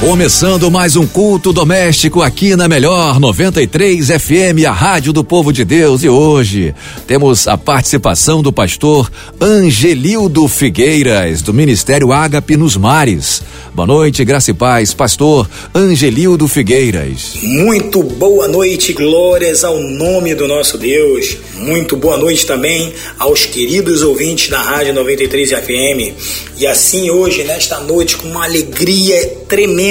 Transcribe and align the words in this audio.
Começando 0.00 0.70
mais 0.70 0.94
um 0.94 1.06
culto 1.06 1.54
doméstico 1.54 2.20
aqui 2.20 2.54
na 2.54 2.68
Melhor 2.68 3.18
93 3.18 4.08
FM, 4.08 4.66
a 4.68 4.70
Rádio 4.70 5.10
do 5.10 5.24
Povo 5.24 5.54
de 5.54 5.64
Deus. 5.64 6.04
E 6.04 6.08
hoje 6.08 6.74
temos 7.06 7.48
a 7.48 7.56
participação 7.56 8.42
do 8.42 8.52
pastor 8.52 9.10
Angelildo 9.40 10.46
Figueiras, 10.48 11.40
do 11.40 11.52
Ministério 11.54 12.12
Ágape 12.12 12.58
nos 12.58 12.76
Mares. 12.76 13.42
Boa 13.74 13.86
noite, 13.86 14.22
graça 14.22 14.50
e 14.50 14.54
paz, 14.54 14.92
pastor 14.92 15.48
Angelildo 15.74 16.46
Figueiras. 16.46 17.38
Muito 17.42 18.02
boa 18.02 18.46
noite, 18.46 18.92
glórias 18.92 19.64
ao 19.64 19.78
nome 19.80 20.34
do 20.34 20.46
nosso 20.46 20.76
Deus. 20.76 21.38
Muito 21.54 21.96
boa 21.96 22.18
noite 22.18 22.44
também 22.44 22.92
aos 23.18 23.46
queridos 23.46 24.02
ouvintes 24.02 24.50
da 24.50 24.60
Rádio 24.60 24.92
93 24.92 25.50
FM. 25.50 26.14
E 26.58 26.66
assim 26.66 27.10
hoje, 27.10 27.44
nesta 27.44 27.80
noite, 27.80 28.16
com 28.16 28.28
uma 28.28 28.44
alegria 28.44 29.26
tremenda, 29.48 29.85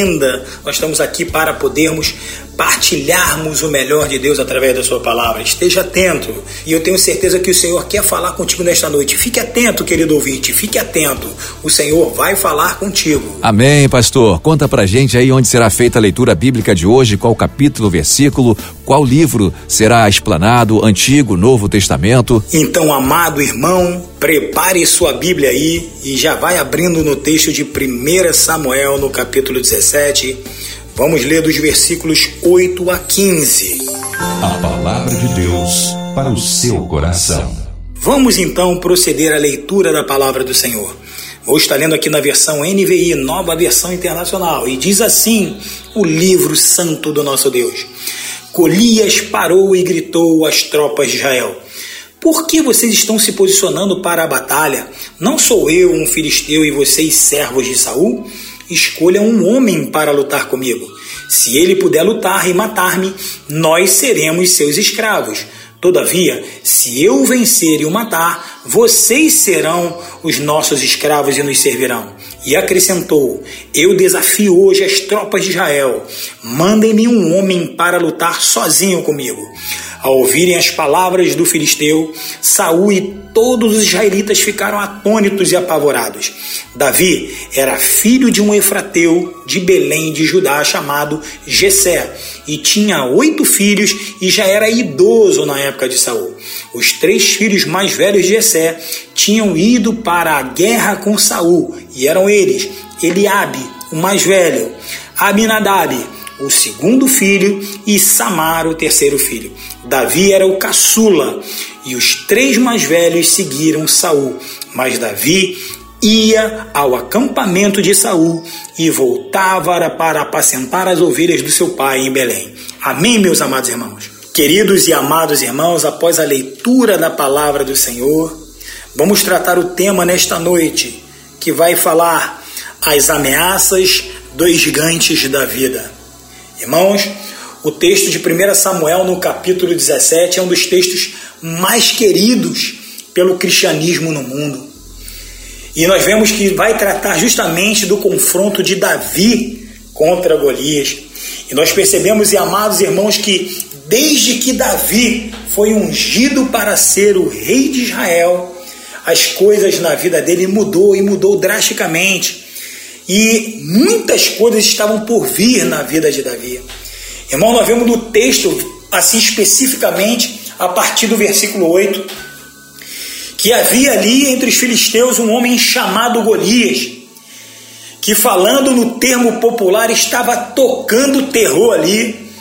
nós 0.63 0.75
estamos 0.75 0.99
aqui 0.99 1.23
para 1.23 1.53
podermos 1.53 2.13
partilharmos 2.57 3.61
o 3.63 3.69
melhor 3.69 4.07
de 4.07 4.17
Deus 4.17 4.39
através 4.39 4.75
da 4.75 4.83
sua 4.83 4.99
palavra. 4.99 5.41
Esteja 5.41 5.81
atento. 5.81 6.33
E 6.65 6.71
eu 6.71 6.81
tenho 6.81 6.97
certeza 6.97 7.39
que 7.39 7.51
o 7.51 7.55
Senhor 7.55 7.85
quer 7.87 8.03
falar 8.03 8.31
contigo 8.31 8.63
nesta 8.63 8.89
noite. 8.89 9.17
Fique 9.17 9.39
atento, 9.39 9.83
querido 9.83 10.15
ouvinte, 10.15 10.53
fique 10.53 10.77
atento. 10.77 11.27
O 11.63 11.69
Senhor 11.69 12.13
vai 12.13 12.35
falar 12.35 12.79
contigo. 12.79 13.37
Amém, 13.41 13.87
pastor. 13.89 14.39
Conta 14.39 14.67
pra 14.67 14.85
gente 14.85 15.17
aí 15.17 15.31
onde 15.31 15.47
será 15.47 15.69
feita 15.69 15.99
a 15.99 16.01
leitura 16.01 16.33
bíblica 16.33 16.73
de 16.73 16.87
hoje, 16.87 17.17
qual 17.17 17.35
capítulo, 17.35 17.89
versículo, 17.89 18.57
qual 18.85 19.03
livro 19.03 19.53
será 19.67 20.07
explanado, 20.07 20.83
Antigo, 20.85 21.35
Novo 21.35 21.67
Testamento. 21.67 22.43
Então, 22.53 22.93
amado 22.93 23.41
irmão, 23.41 24.03
prepare 24.19 24.85
sua 24.85 25.13
Bíblia 25.13 25.49
aí 25.49 25.89
e 26.03 26.15
já 26.15 26.35
vai 26.35 26.57
abrindo 26.57 27.03
no 27.03 27.15
texto 27.15 27.51
de 27.51 27.63
1 27.63 28.33
Samuel, 28.33 28.97
no 28.97 29.09
capítulo 29.09 29.59
17 29.59 30.37
Vamos 30.97 31.25
ler 31.25 31.41
dos 31.41 31.57
versículos 31.57 32.29
8 32.41 32.89
a 32.89 32.97
15. 32.97 33.85
A 34.17 34.57
palavra 34.61 35.13
de 35.13 35.27
Deus 35.35 35.89
para 36.15 36.29
o 36.29 36.39
seu 36.39 36.85
coração. 36.85 37.53
Vamos 37.95 38.37
então 38.37 38.79
proceder 38.79 39.33
à 39.33 39.37
leitura 39.37 39.91
da 39.91 40.05
palavra 40.05 40.41
do 40.41 40.53
Senhor. 40.53 40.95
Vou 41.43 41.57
estar 41.57 41.75
lendo 41.75 41.95
aqui 41.95 42.09
na 42.09 42.21
versão 42.21 42.63
NVI, 42.63 43.13
nova 43.15 43.57
versão 43.57 43.91
internacional, 43.91 44.69
e 44.69 44.77
diz 44.77 45.01
assim: 45.01 45.57
o 45.93 46.05
livro 46.05 46.55
santo 46.55 47.11
do 47.11 47.23
nosso 47.23 47.51
Deus. 47.51 47.85
Golias 48.53 49.19
parou 49.19 49.75
e 49.75 49.83
gritou 49.83 50.45
às 50.45 50.63
tropas 50.63 51.11
de 51.11 51.17
Israel: 51.17 51.61
Por 52.21 52.47
que 52.47 52.61
vocês 52.61 52.93
estão 52.93 53.19
se 53.19 53.33
posicionando 53.33 54.01
para 54.01 54.23
a 54.23 54.27
batalha? 54.27 54.87
Não 55.19 55.37
sou 55.37 55.69
eu 55.69 55.91
um 55.91 56.05
filisteu 56.05 56.63
e 56.63 56.71
vocês 56.71 57.15
servos 57.15 57.65
de 57.65 57.75
Saul? 57.75 58.25
Escolha 58.69 59.21
um 59.21 59.47
homem 59.47 59.87
para 59.87 60.11
lutar 60.11 60.49
comigo. 60.49 60.87
Se 61.29 61.57
ele 61.57 61.75
puder 61.75 62.03
lutar 62.03 62.49
e 62.49 62.53
matar-me, 62.53 63.13
nós 63.49 63.91
seremos 63.91 64.51
seus 64.51 64.77
escravos. 64.77 65.45
Todavia, 65.81 66.43
se 66.63 67.03
eu 67.03 67.23
vencer 67.25 67.81
e 67.81 67.85
o 67.85 67.91
matar, 67.91 68.63
vocês 68.65 69.33
serão 69.33 70.01
os 70.23 70.39
nossos 70.39 70.81
escravos 70.81 71.37
e 71.37 71.43
nos 71.43 71.59
servirão. 71.59 72.15
E 72.43 72.55
acrescentou: 72.55 73.43
Eu 73.73 73.95
desafio 73.95 74.59
hoje 74.59 74.83
as 74.83 75.01
tropas 75.01 75.43
de 75.43 75.51
Israel. 75.51 76.03
Mandem-me 76.41 77.07
um 77.07 77.37
homem 77.37 77.67
para 77.67 77.99
lutar 77.99 78.41
sozinho 78.41 79.03
comigo. 79.03 79.41
Ao 80.05 80.19
ouvirem 80.19 80.55
as 80.55 80.69
palavras 80.69 81.33
do 81.33 81.43
filisteu, 81.45 82.13
Saul 82.39 82.91
e 82.91 83.15
todos 83.33 83.75
os 83.75 83.87
israelitas 83.87 84.39
ficaram 84.39 84.79
atônitos 84.79 85.51
e 85.51 85.55
apavorados. 85.55 86.31
Davi 86.75 87.35
era 87.55 87.75
filho 87.77 88.29
de 88.29 88.39
um 88.39 88.53
efrateu 88.53 89.41
de 89.47 89.59
Belém 89.59 90.13
de 90.13 90.23
Judá 90.23 90.63
chamado 90.63 91.19
Jessé 91.47 92.15
e 92.47 92.55
tinha 92.59 93.03
oito 93.03 93.43
filhos 93.43 93.95
e 94.21 94.29
já 94.29 94.45
era 94.45 94.69
idoso 94.69 95.43
na 95.43 95.59
época 95.59 95.89
de 95.89 95.97
Saul. 95.97 96.37
Os 96.71 96.91
três 96.91 97.33
filhos 97.33 97.65
mais 97.65 97.91
velhos 97.93 98.27
de 98.27 98.29
Jessé 98.29 98.79
tinham 99.15 99.57
ido 99.57 99.91
para 99.91 100.37
a 100.37 100.43
guerra 100.43 100.97
com 100.97 101.17
Saul 101.17 101.75
e 101.95 102.07
eram 102.07 102.29
eles 102.29 102.69
Eliabe, 103.01 103.57
o 103.91 103.95
mais 103.95 104.21
velho, 104.21 104.71
Aminadab, 105.17 105.97
o 106.39 106.49
segundo 106.49 107.07
filho, 107.07 107.65
e 107.87 107.97
Samar, 107.97 108.67
o 108.67 108.75
terceiro 108.75 109.17
filho. 109.17 109.51
Davi 109.87 110.33
era 110.33 110.45
o 110.45 110.57
caçula, 110.57 111.41
e 111.85 111.95
os 111.95 112.15
três 112.27 112.57
mais 112.57 112.83
velhos 112.83 113.29
seguiram 113.29 113.87
Saul. 113.87 114.39
Mas 114.73 114.97
Davi 114.97 115.57
ia 116.01 116.67
ao 116.73 116.95
acampamento 116.95 117.81
de 117.81 117.95
Saul 117.95 118.43
e 118.77 118.89
voltava 118.89 119.89
para 119.89 120.21
apacentar 120.21 120.87
as 120.87 121.01
ovelhas 121.01 121.41
do 121.41 121.51
seu 121.51 121.69
pai 121.69 122.01
em 122.01 122.11
Belém. 122.11 122.53
Amém, 122.81 123.19
meus 123.19 123.41
amados 123.41 123.69
irmãos. 123.69 124.11
Queridos 124.33 124.87
e 124.87 124.93
amados 124.93 125.41
irmãos, 125.41 125.85
após 125.85 126.19
a 126.19 126.25
leitura 126.25 126.97
da 126.97 127.09
palavra 127.09 127.63
do 127.63 127.75
Senhor, 127.75 128.37
vamos 128.95 129.23
tratar 129.23 129.57
o 129.57 129.69
tema 129.69 130.03
nesta 130.03 130.37
noite, 130.37 131.03
que 131.39 131.51
vai 131.51 131.75
falar 131.75 132.43
as 132.81 133.09
ameaças 133.09 134.03
dos 134.33 134.51
gigantes 134.57 135.27
da 135.29 135.45
vida. 135.45 135.89
Irmãos, 136.59 137.07
o 137.65 137.71
texto 137.71 138.11
de 138.11 138.19
1 138.19 138.53
Samuel, 138.53 139.03
no 139.05 139.19
capítulo 139.19 139.73
17, 139.73 140.37
é 140.37 140.41
um 140.43 140.47
dos 140.47 140.67
textos 140.67 141.15
mais 141.41 141.91
queridos 141.91 142.75
pelo 143.11 143.39
cristianismo 143.39 144.11
no 144.11 144.21
mundo. 144.21 144.69
E 145.75 145.87
nós 145.87 146.03
vemos 146.03 146.29
que 146.29 146.49
vai 146.49 146.77
tratar 146.77 147.17
justamente 147.17 147.87
do 147.87 147.97
confronto 147.97 148.61
de 148.61 148.75
Davi 148.75 149.67
contra 149.95 150.37
Golias. 150.37 150.95
E 151.49 151.55
nós 151.55 151.71
percebemos, 151.71 152.31
e 152.31 152.37
amados 152.37 152.81
irmãos, 152.81 153.17
que 153.17 153.57
desde 153.87 154.35
que 154.35 154.53
Davi 154.53 155.33
foi 155.49 155.73
ungido 155.73 156.45
para 156.45 156.77
ser 156.77 157.17
o 157.17 157.27
rei 157.27 157.69
de 157.69 157.85
Israel, 157.85 158.55
as 159.03 159.25
coisas 159.25 159.79
na 159.79 159.95
vida 159.95 160.21
dele 160.21 160.45
mudou 160.45 160.95
e 160.95 161.01
mudou 161.01 161.39
drasticamente. 161.39 162.45
E 163.09 163.59
muitas 163.63 164.29
coisas 164.29 164.63
estavam 164.63 164.99
por 165.01 165.25
vir 165.25 165.65
na 165.65 165.81
vida 165.81 166.11
de 166.11 166.21
Davi. 166.21 166.61
Irmão, 167.35 167.51
nós 167.51 167.67
vemos 167.67 167.85
no 167.85 167.97
texto, 167.97 168.49
assim 168.89 169.17
especificamente, 169.17 170.39
a 170.57 170.69
partir 170.69 171.07
do 171.07 171.17
versículo 171.17 171.69
8, 171.69 172.05
que 173.37 173.51
havia 173.51 173.91
ali 173.91 174.27
entre 174.29 174.49
os 174.49 174.55
filisteus 174.55 175.19
um 175.19 175.29
homem 175.33 175.57
chamado 175.57 176.23
Golias, 176.23 176.93
que 177.99 178.15
falando 178.15 178.71
no 178.71 178.99
termo 178.99 179.41
popular 179.41 179.91
estava 179.91 180.37
tocando 180.37 181.27
terror 181.27 181.73
ali 181.73 182.31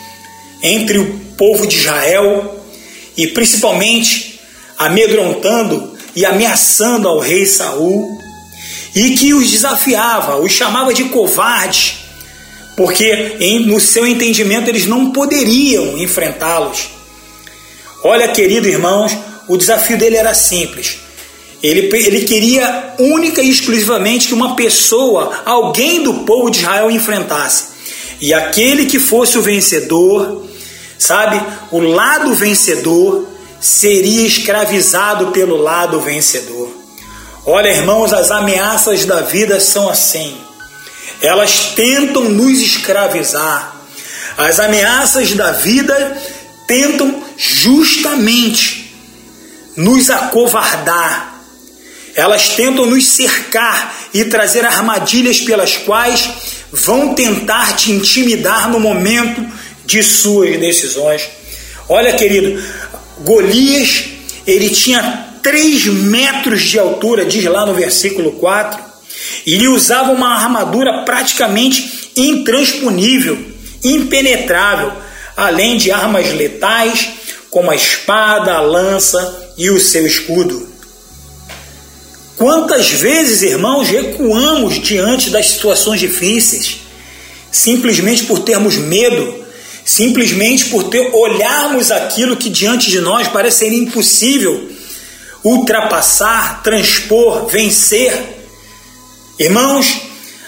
entre 0.63 0.97
o 0.97 1.19
povo 1.37 1.67
de 1.67 1.75
Israel 1.75 2.63
e 3.17 3.27
principalmente 3.27 4.39
amedrontando 4.77 5.91
e 6.15 6.25
ameaçando 6.25 7.09
ao 7.09 7.19
rei 7.19 7.45
Saul 7.45 8.17
e 8.95 9.09
que 9.17 9.33
os 9.33 9.51
desafiava, 9.51 10.37
os 10.37 10.53
chamava 10.53 10.93
de 10.93 11.03
covardes, 11.05 12.04
porque 12.75 13.37
em, 13.39 13.65
no 13.65 13.79
seu 13.79 14.05
entendimento 14.05 14.69
eles 14.69 14.85
não 14.85 15.11
poderiam 15.11 15.97
enfrentá-los. 15.97 16.89
Olha, 18.03 18.27
querido 18.27 18.67
irmãos, 18.67 19.15
o 19.47 19.57
desafio 19.57 19.97
dele 19.97 20.17
era 20.17 20.33
simples. 20.33 20.97
Ele, 21.63 21.89
ele 21.97 22.21
queria 22.25 22.93
única 22.99 23.41
e 23.41 23.49
exclusivamente 23.49 24.27
que 24.27 24.33
uma 24.33 24.55
pessoa, 24.55 25.41
alguém 25.45 26.03
do 26.03 26.13
povo 26.25 26.51
de 26.51 26.59
Israel, 26.59 26.91
enfrentasse. 26.91 27.75
E 28.21 28.33
aquele 28.33 28.85
que 28.85 28.99
fosse 28.99 29.37
o 29.37 29.41
vencedor, 29.41 30.45
sabe, 30.97 31.41
o 31.71 31.79
lado 31.79 32.33
vencedor, 32.35 33.27
seria 33.59 34.27
escravizado 34.27 35.31
pelo 35.31 35.57
lado 35.57 35.99
vencedor. 35.99 36.69
Olha, 37.45 37.69
irmãos, 37.69 38.13
as 38.13 38.31
ameaças 38.31 39.05
da 39.05 39.21
vida 39.21 39.59
são 39.59 39.89
assim. 39.89 40.35
Elas 41.21 41.73
tentam 41.75 42.29
nos 42.29 42.61
escravizar. 42.61 43.75
As 44.37 44.59
ameaças 44.59 45.33
da 45.33 45.51
vida 45.51 46.21
tentam 46.67 47.23
justamente 47.37 48.93
nos 49.75 50.09
acovardar. 50.09 51.35
Elas 52.15 52.49
tentam 52.49 52.85
nos 52.85 53.05
cercar 53.05 53.93
e 54.13 54.25
trazer 54.25 54.65
armadilhas 54.65 55.41
pelas 55.41 55.77
quais 55.77 56.29
vão 56.71 57.13
tentar 57.13 57.75
te 57.75 57.91
intimidar 57.91 58.69
no 58.69 58.79
momento 58.79 59.45
de 59.85 60.01
suas 60.01 60.57
decisões. 60.59 61.27
Olha, 61.87 62.13
querido, 62.13 62.61
Golias, 63.19 64.05
ele 64.47 64.69
tinha 64.69 65.27
3 65.43 65.85
metros 65.85 66.63
de 66.63 66.79
altura, 66.79 67.25
diz 67.25 67.43
lá 67.45 67.65
no 67.65 67.73
versículo 67.73 68.31
4, 68.33 68.84
e 69.45 69.53
ele 69.53 69.67
usava 69.67 70.11
uma 70.11 70.35
armadura 70.35 71.03
praticamente 71.03 72.11
intransponível, 72.15 73.37
impenetrável. 73.83 74.91
além 75.37 75.75
de 75.75 75.91
armas 75.91 76.31
letais, 76.33 77.09
como 77.49 77.69
a 77.69 77.75
espada, 77.75 78.53
a 78.53 78.61
lança 78.61 79.51
e 79.57 79.69
o 79.69 79.79
seu 79.79 80.07
escudo. 80.07 80.65
Quantas 82.37 82.89
vezes, 82.89 83.41
irmãos, 83.41 83.89
recuamos 83.89 84.81
diante 84.81 85.29
das 85.29 85.47
situações 85.47 85.99
difíceis, 85.99 86.77
simplesmente 87.51 88.23
por 88.23 88.39
termos 88.39 88.77
medo, 88.77 89.45
simplesmente 89.83 90.65
por 90.65 90.85
ter, 90.85 91.11
olharmos 91.13 91.91
aquilo 91.91 92.37
que 92.37 92.49
diante 92.49 92.89
de 92.89 93.01
nós 93.01 93.27
parece 93.27 93.59
ser 93.59 93.73
impossível 93.73 94.69
ultrapassar, 95.45 96.63
transpor, 96.63 97.45
vencer. 97.45 98.44
Irmãos, 99.37 100.01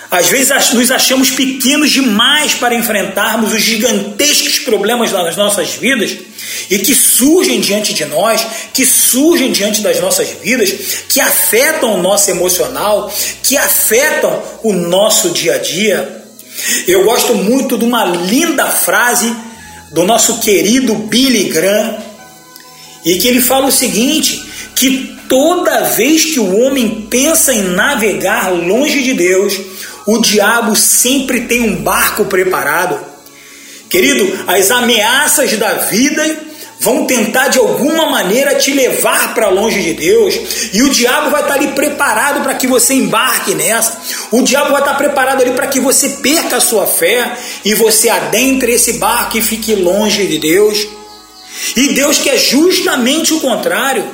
às 0.10 0.28
vezes 0.28 0.74
nos 0.74 0.90
achamos 0.90 1.32
pequenos 1.32 1.92
demais 1.92 2.54
para 2.54 2.74
enfrentarmos 2.74 3.54
os 3.54 3.62
gigantescos 3.62 4.60
problemas 4.60 5.12
das 5.12 5.36
nossas 5.36 5.72
vidas 5.72 6.16
e 6.70 6.80
que 6.80 6.96
surgem 6.96 7.60
diante 7.60 7.94
de 7.94 8.06
nós, 8.06 8.46
que 8.74 8.86
surgem 8.86 9.52
diante 9.52 9.82
das 9.82 10.00
nossas 10.00 10.30
vidas, 10.42 10.74
que 11.10 11.20
afetam 11.20 11.96
o 11.96 12.02
nosso 12.02 12.32
emocional, 12.32 13.14
que 13.44 13.58
afetam 13.58 14.42
o 14.64 14.72
nosso 14.72 15.32
dia 15.32 15.56
a 15.56 15.58
dia. 15.58 16.24
Eu 16.88 17.04
gosto 17.04 17.36
muito 17.36 17.78
de 17.78 17.84
uma 17.84 18.06
linda 18.06 18.66
frase 18.66 19.36
do 19.92 20.06
nosso 20.06 20.40
querido 20.40 20.96
Billy 20.96 21.50
Graham, 21.50 21.98
e 23.04 23.18
que 23.18 23.28
ele 23.28 23.42
fala 23.42 23.68
o 23.68 23.72
seguinte: 23.72 24.42
que 24.74 25.17
toda 25.28 25.84
vez 25.84 26.26
que 26.26 26.40
o 26.40 26.60
homem 26.60 27.08
pensa 27.10 27.54
em 27.54 27.62
navegar 27.62 28.52
longe 28.52 29.04
de 29.04 29.14
Deus, 29.14 29.60
o 30.06 30.20
diabo 30.20 30.76
sempre 30.76 31.42
tem 31.42 31.62
um 31.62 31.76
barco 31.76 32.26
preparado. 32.26 33.00
Querido, 33.90 34.46
as 34.48 34.72
ameaças 34.72 35.52
da 35.58 35.74
vida 35.74 36.48
vão 36.80 37.06
tentar 37.06 37.48
de 37.48 37.58
alguma 37.58 38.10
maneira 38.10 38.56
te 38.56 38.72
levar 38.72 39.34
para 39.34 39.50
longe 39.50 39.82
de 39.82 39.94
Deus, 39.94 40.36
e 40.74 40.84
o 40.84 40.90
diabo 40.90 41.32
vai 41.32 41.42
estar 41.42 41.56
ali 41.56 41.68
preparado 41.70 42.42
para 42.44 42.54
que 42.54 42.68
você 42.68 42.94
embarque 42.94 43.56
nessa. 43.56 43.98
O 44.32 44.42
diabo 44.42 44.72
vai 44.72 44.82
estar 44.82 44.94
preparado 44.96 45.42
ali 45.42 45.52
para 45.52 45.68
que 45.68 45.80
você 45.80 46.10
perca 46.10 46.58
a 46.58 46.62
sua 46.62 46.86
fé 46.86 47.38
e 47.66 47.74
você 47.74 48.10
adentre 48.10 48.74
esse 48.74 48.94
barco 48.94 49.38
e 49.38 49.42
fique 49.42 49.74
longe 49.76 50.26
de 50.28 50.38
Deus. 50.38 50.88
E 51.76 51.94
Deus 51.94 52.20
quer 52.20 52.38
justamente 52.38 53.34
o 53.34 53.40
contrário. 53.40 54.06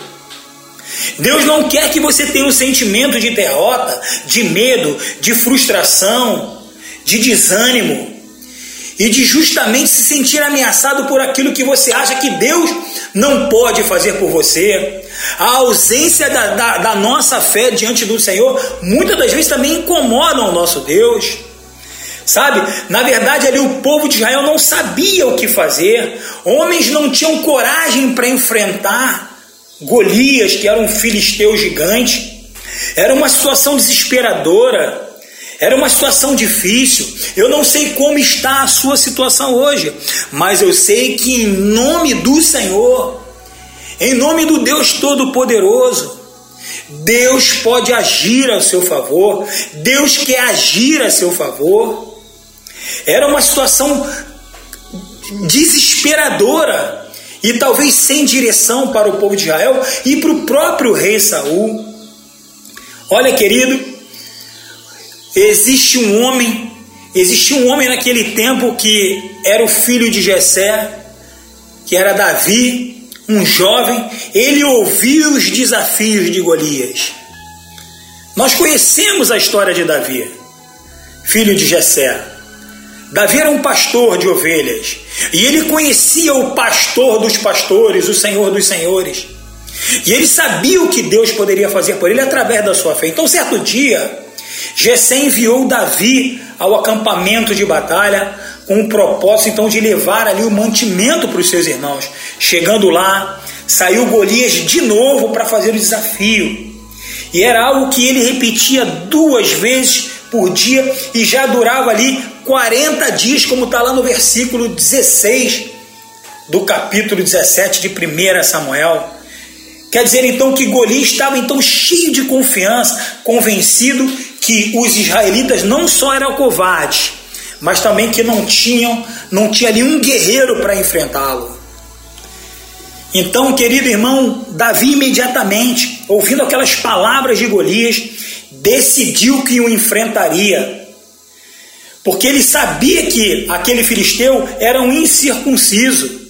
Deus 1.19 1.45
não 1.45 1.69
quer 1.69 1.91
que 1.91 1.99
você 1.99 2.25
tenha 2.27 2.45
um 2.45 2.51
sentimento 2.51 3.19
de 3.19 3.31
derrota, 3.31 4.01
de 4.25 4.43
medo, 4.45 4.97
de 5.19 5.33
frustração, 5.33 6.61
de 7.05 7.19
desânimo 7.19 8.13
e 8.97 9.09
de 9.09 9.23
justamente 9.25 9.89
se 9.89 10.03
sentir 10.03 10.41
ameaçado 10.41 11.05
por 11.05 11.19
aquilo 11.19 11.53
que 11.53 11.63
você 11.63 11.91
acha 11.91 12.15
que 12.15 12.29
Deus 12.31 12.69
não 13.13 13.49
pode 13.49 13.83
fazer 13.83 14.13
por 14.13 14.29
você. 14.29 15.03
A 15.39 15.57
ausência 15.57 16.29
da, 16.29 16.47
da, 16.55 16.77
da 16.77 16.95
nossa 16.95 17.41
fé 17.41 17.71
diante 17.71 18.05
do 18.05 18.19
Senhor 18.19 18.79
muitas 18.81 19.17
das 19.17 19.31
vezes 19.31 19.47
também 19.47 19.73
incomoda 19.73 20.41
o 20.41 20.51
nosso 20.51 20.81
Deus. 20.81 21.37
Sabe, 22.25 22.61
na 22.89 23.03
verdade 23.03 23.47
ali 23.47 23.59
o 23.59 23.81
povo 23.81 24.07
de 24.07 24.15
Israel 24.15 24.43
não 24.43 24.57
sabia 24.57 25.27
o 25.27 25.35
que 25.35 25.47
fazer, 25.47 26.21
homens 26.45 26.89
não 26.89 27.11
tinham 27.11 27.41
coragem 27.41 28.13
para 28.13 28.29
enfrentar 28.29 29.32
Golias, 29.81 30.55
que 30.55 30.67
era 30.67 30.79
um 30.79 30.87
filisteu 30.87 31.55
gigante. 31.57 32.51
Era 32.95 33.13
uma 33.13 33.29
situação 33.29 33.75
desesperadora. 33.75 35.09
Era 35.59 35.75
uma 35.75 35.89
situação 35.89 36.35
difícil. 36.35 37.07
Eu 37.37 37.49
não 37.49 37.63
sei 37.63 37.91
como 37.91 38.17
está 38.17 38.63
a 38.63 38.67
sua 38.67 38.97
situação 38.97 39.55
hoje, 39.55 39.93
mas 40.31 40.61
eu 40.61 40.73
sei 40.73 41.15
que 41.15 41.43
em 41.43 41.47
nome 41.47 42.15
do 42.15 42.41
Senhor, 42.41 43.21
em 43.99 44.13
nome 44.13 44.45
do 44.45 44.59
Deus 44.59 44.93
Todo-Poderoso, 44.93 46.19
Deus 46.89 47.53
pode 47.63 47.93
agir 47.93 48.51
a 48.51 48.61
seu 48.61 48.81
favor. 48.81 49.47
Deus 49.75 50.17
quer 50.17 50.39
agir 50.39 51.01
a 51.01 51.09
seu 51.09 51.31
favor. 51.31 52.21
Era 53.05 53.27
uma 53.27 53.41
situação 53.41 54.05
desesperadora 55.47 57.02
e 57.43 57.53
talvez 57.59 57.93
sem 57.93 58.23
direção 58.23 58.93
para 58.93 59.09
o 59.09 59.17
povo 59.17 59.35
de 59.35 59.43
Israel 59.43 59.85
e 60.05 60.15
para 60.15 60.31
o 60.31 60.43
próprio 60.43 60.93
rei 60.93 61.19
Saul. 61.19 61.93
Olha, 63.09 63.33
querido, 63.33 63.79
existe 65.35 65.97
um 65.99 66.23
homem, 66.23 66.71
existe 67.13 67.53
um 67.53 67.67
homem 67.67 67.89
naquele 67.89 68.31
tempo 68.31 68.75
que 68.75 69.21
era 69.45 69.63
o 69.63 69.67
filho 69.67 70.09
de 70.09 70.21
Jessé, 70.21 70.99
que 71.85 71.97
era 71.97 72.13
Davi, 72.13 73.09
um 73.27 73.45
jovem, 73.45 74.09
ele 74.33 74.63
ouviu 74.63 75.33
os 75.33 75.49
desafios 75.49 76.31
de 76.31 76.41
Golias. 76.41 77.11
Nós 78.35 78.53
conhecemos 78.55 79.31
a 79.31 79.37
história 79.37 79.73
de 79.73 79.83
Davi, 79.83 80.29
filho 81.25 81.53
de 81.55 81.65
Jessé. 81.65 82.32
Davi 83.13 83.39
era 83.39 83.51
um 83.51 83.61
pastor 83.61 84.17
de 84.17 84.27
ovelhas 84.27 84.97
e 85.31 85.45
ele 85.45 85.65
conhecia 85.65 86.33
o 86.33 86.51
pastor 86.51 87.19
dos 87.19 87.37
pastores, 87.37 88.09
o 88.09 88.13
Senhor 88.13 88.49
dos 88.49 88.65
senhores. 88.65 89.27
E 90.05 90.13
ele 90.13 90.25
sabia 90.25 90.81
o 90.81 90.87
que 90.87 91.03
Deus 91.03 91.31
poderia 91.31 91.69
fazer 91.69 91.95
por 91.95 92.09
ele 92.09 92.19
através 92.19 92.65
da 92.65 92.73
sua 92.73 92.95
fé. 92.95 93.07
Então, 93.07 93.27
certo 93.27 93.59
dia, 93.59 94.19
Jessé 94.75 95.17
enviou 95.17 95.67
Davi 95.67 96.41
ao 96.57 96.73
acampamento 96.75 97.53
de 97.53 97.63
batalha 97.65 98.33
com 98.65 98.81
o 98.81 98.89
propósito 98.89 99.49
então 99.49 99.69
de 99.69 99.79
levar 99.79 100.27
ali 100.27 100.43
o 100.43 100.49
mantimento 100.49 101.27
para 101.27 101.39
os 101.39 101.49
seus 101.49 101.67
irmãos. 101.67 102.09
Chegando 102.39 102.89
lá, 102.89 103.43
saiu 103.67 104.07
Golias 104.07 104.53
de 104.53 104.81
novo 104.81 105.29
para 105.29 105.45
fazer 105.45 105.69
o 105.69 105.73
desafio. 105.73 106.73
E 107.31 107.43
era 107.43 107.63
algo 107.63 107.89
que 107.89 108.07
ele 108.07 108.23
repetia 108.23 108.85
duas 108.85 109.51
vezes 109.51 110.12
por 110.33 110.49
dia 110.49 110.91
e 111.13 111.23
já 111.23 111.45
durava 111.45 111.91
ali 111.91 112.19
40 112.43 113.11
dias, 113.11 113.45
como 113.45 113.65
está 113.65 113.83
lá 113.83 113.93
no 113.93 114.01
versículo 114.01 114.67
16 114.67 115.65
do 116.49 116.61
capítulo 116.61 117.21
17 117.21 117.87
de 117.87 117.89
1 117.89 118.43
Samuel. 118.43 119.13
Quer 119.91 120.03
dizer 120.03 120.25
então 120.25 120.53
que 120.53 120.65
Golias 120.65 121.11
estava 121.11 121.37
então 121.37 121.61
cheio 121.61 122.11
de 122.11 122.23
confiança, 122.23 122.99
convencido 123.23 124.11
que 124.41 124.73
os 124.75 124.97
israelitas 124.97 125.61
não 125.61 125.87
só 125.87 126.15
eram 126.15 126.33
covardes, 126.33 127.13
mas 127.61 127.79
também 127.79 128.09
que 128.09 128.23
não 128.23 128.43
tinham, 128.43 129.05
não 129.29 129.51
tinha 129.51 129.69
ali 129.69 129.83
um 129.83 129.99
guerreiro 130.01 130.61
para 130.61 130.75
enfrentá-lo. 130.75 131.59
Então, 133.13 133.53
querido 133.53 133.87
irmão, 133.87 134.47
Davi 134.49 134.93
imediatamente, 134.93 136.03
ouvindo 136.07 136.41
aquelas 136.41 136.73
palavras 136.73 137.37
de 137.37 137.45
Golias, 137.45 138.01
decidiu 138.63 139.43
que 139.43 139.59
o 139.59 139.69
enfrentaria 139.69 140.83
porque 142.03 142.27
ele 142.27 142.43
sabia 142.43 143.05
que 143.05 143.45
aquele 143.49 143.83
filisteu 143.83 144.47
era 144.59 144.81
um 144.81 144.91
incircunciso. 144.91 146.21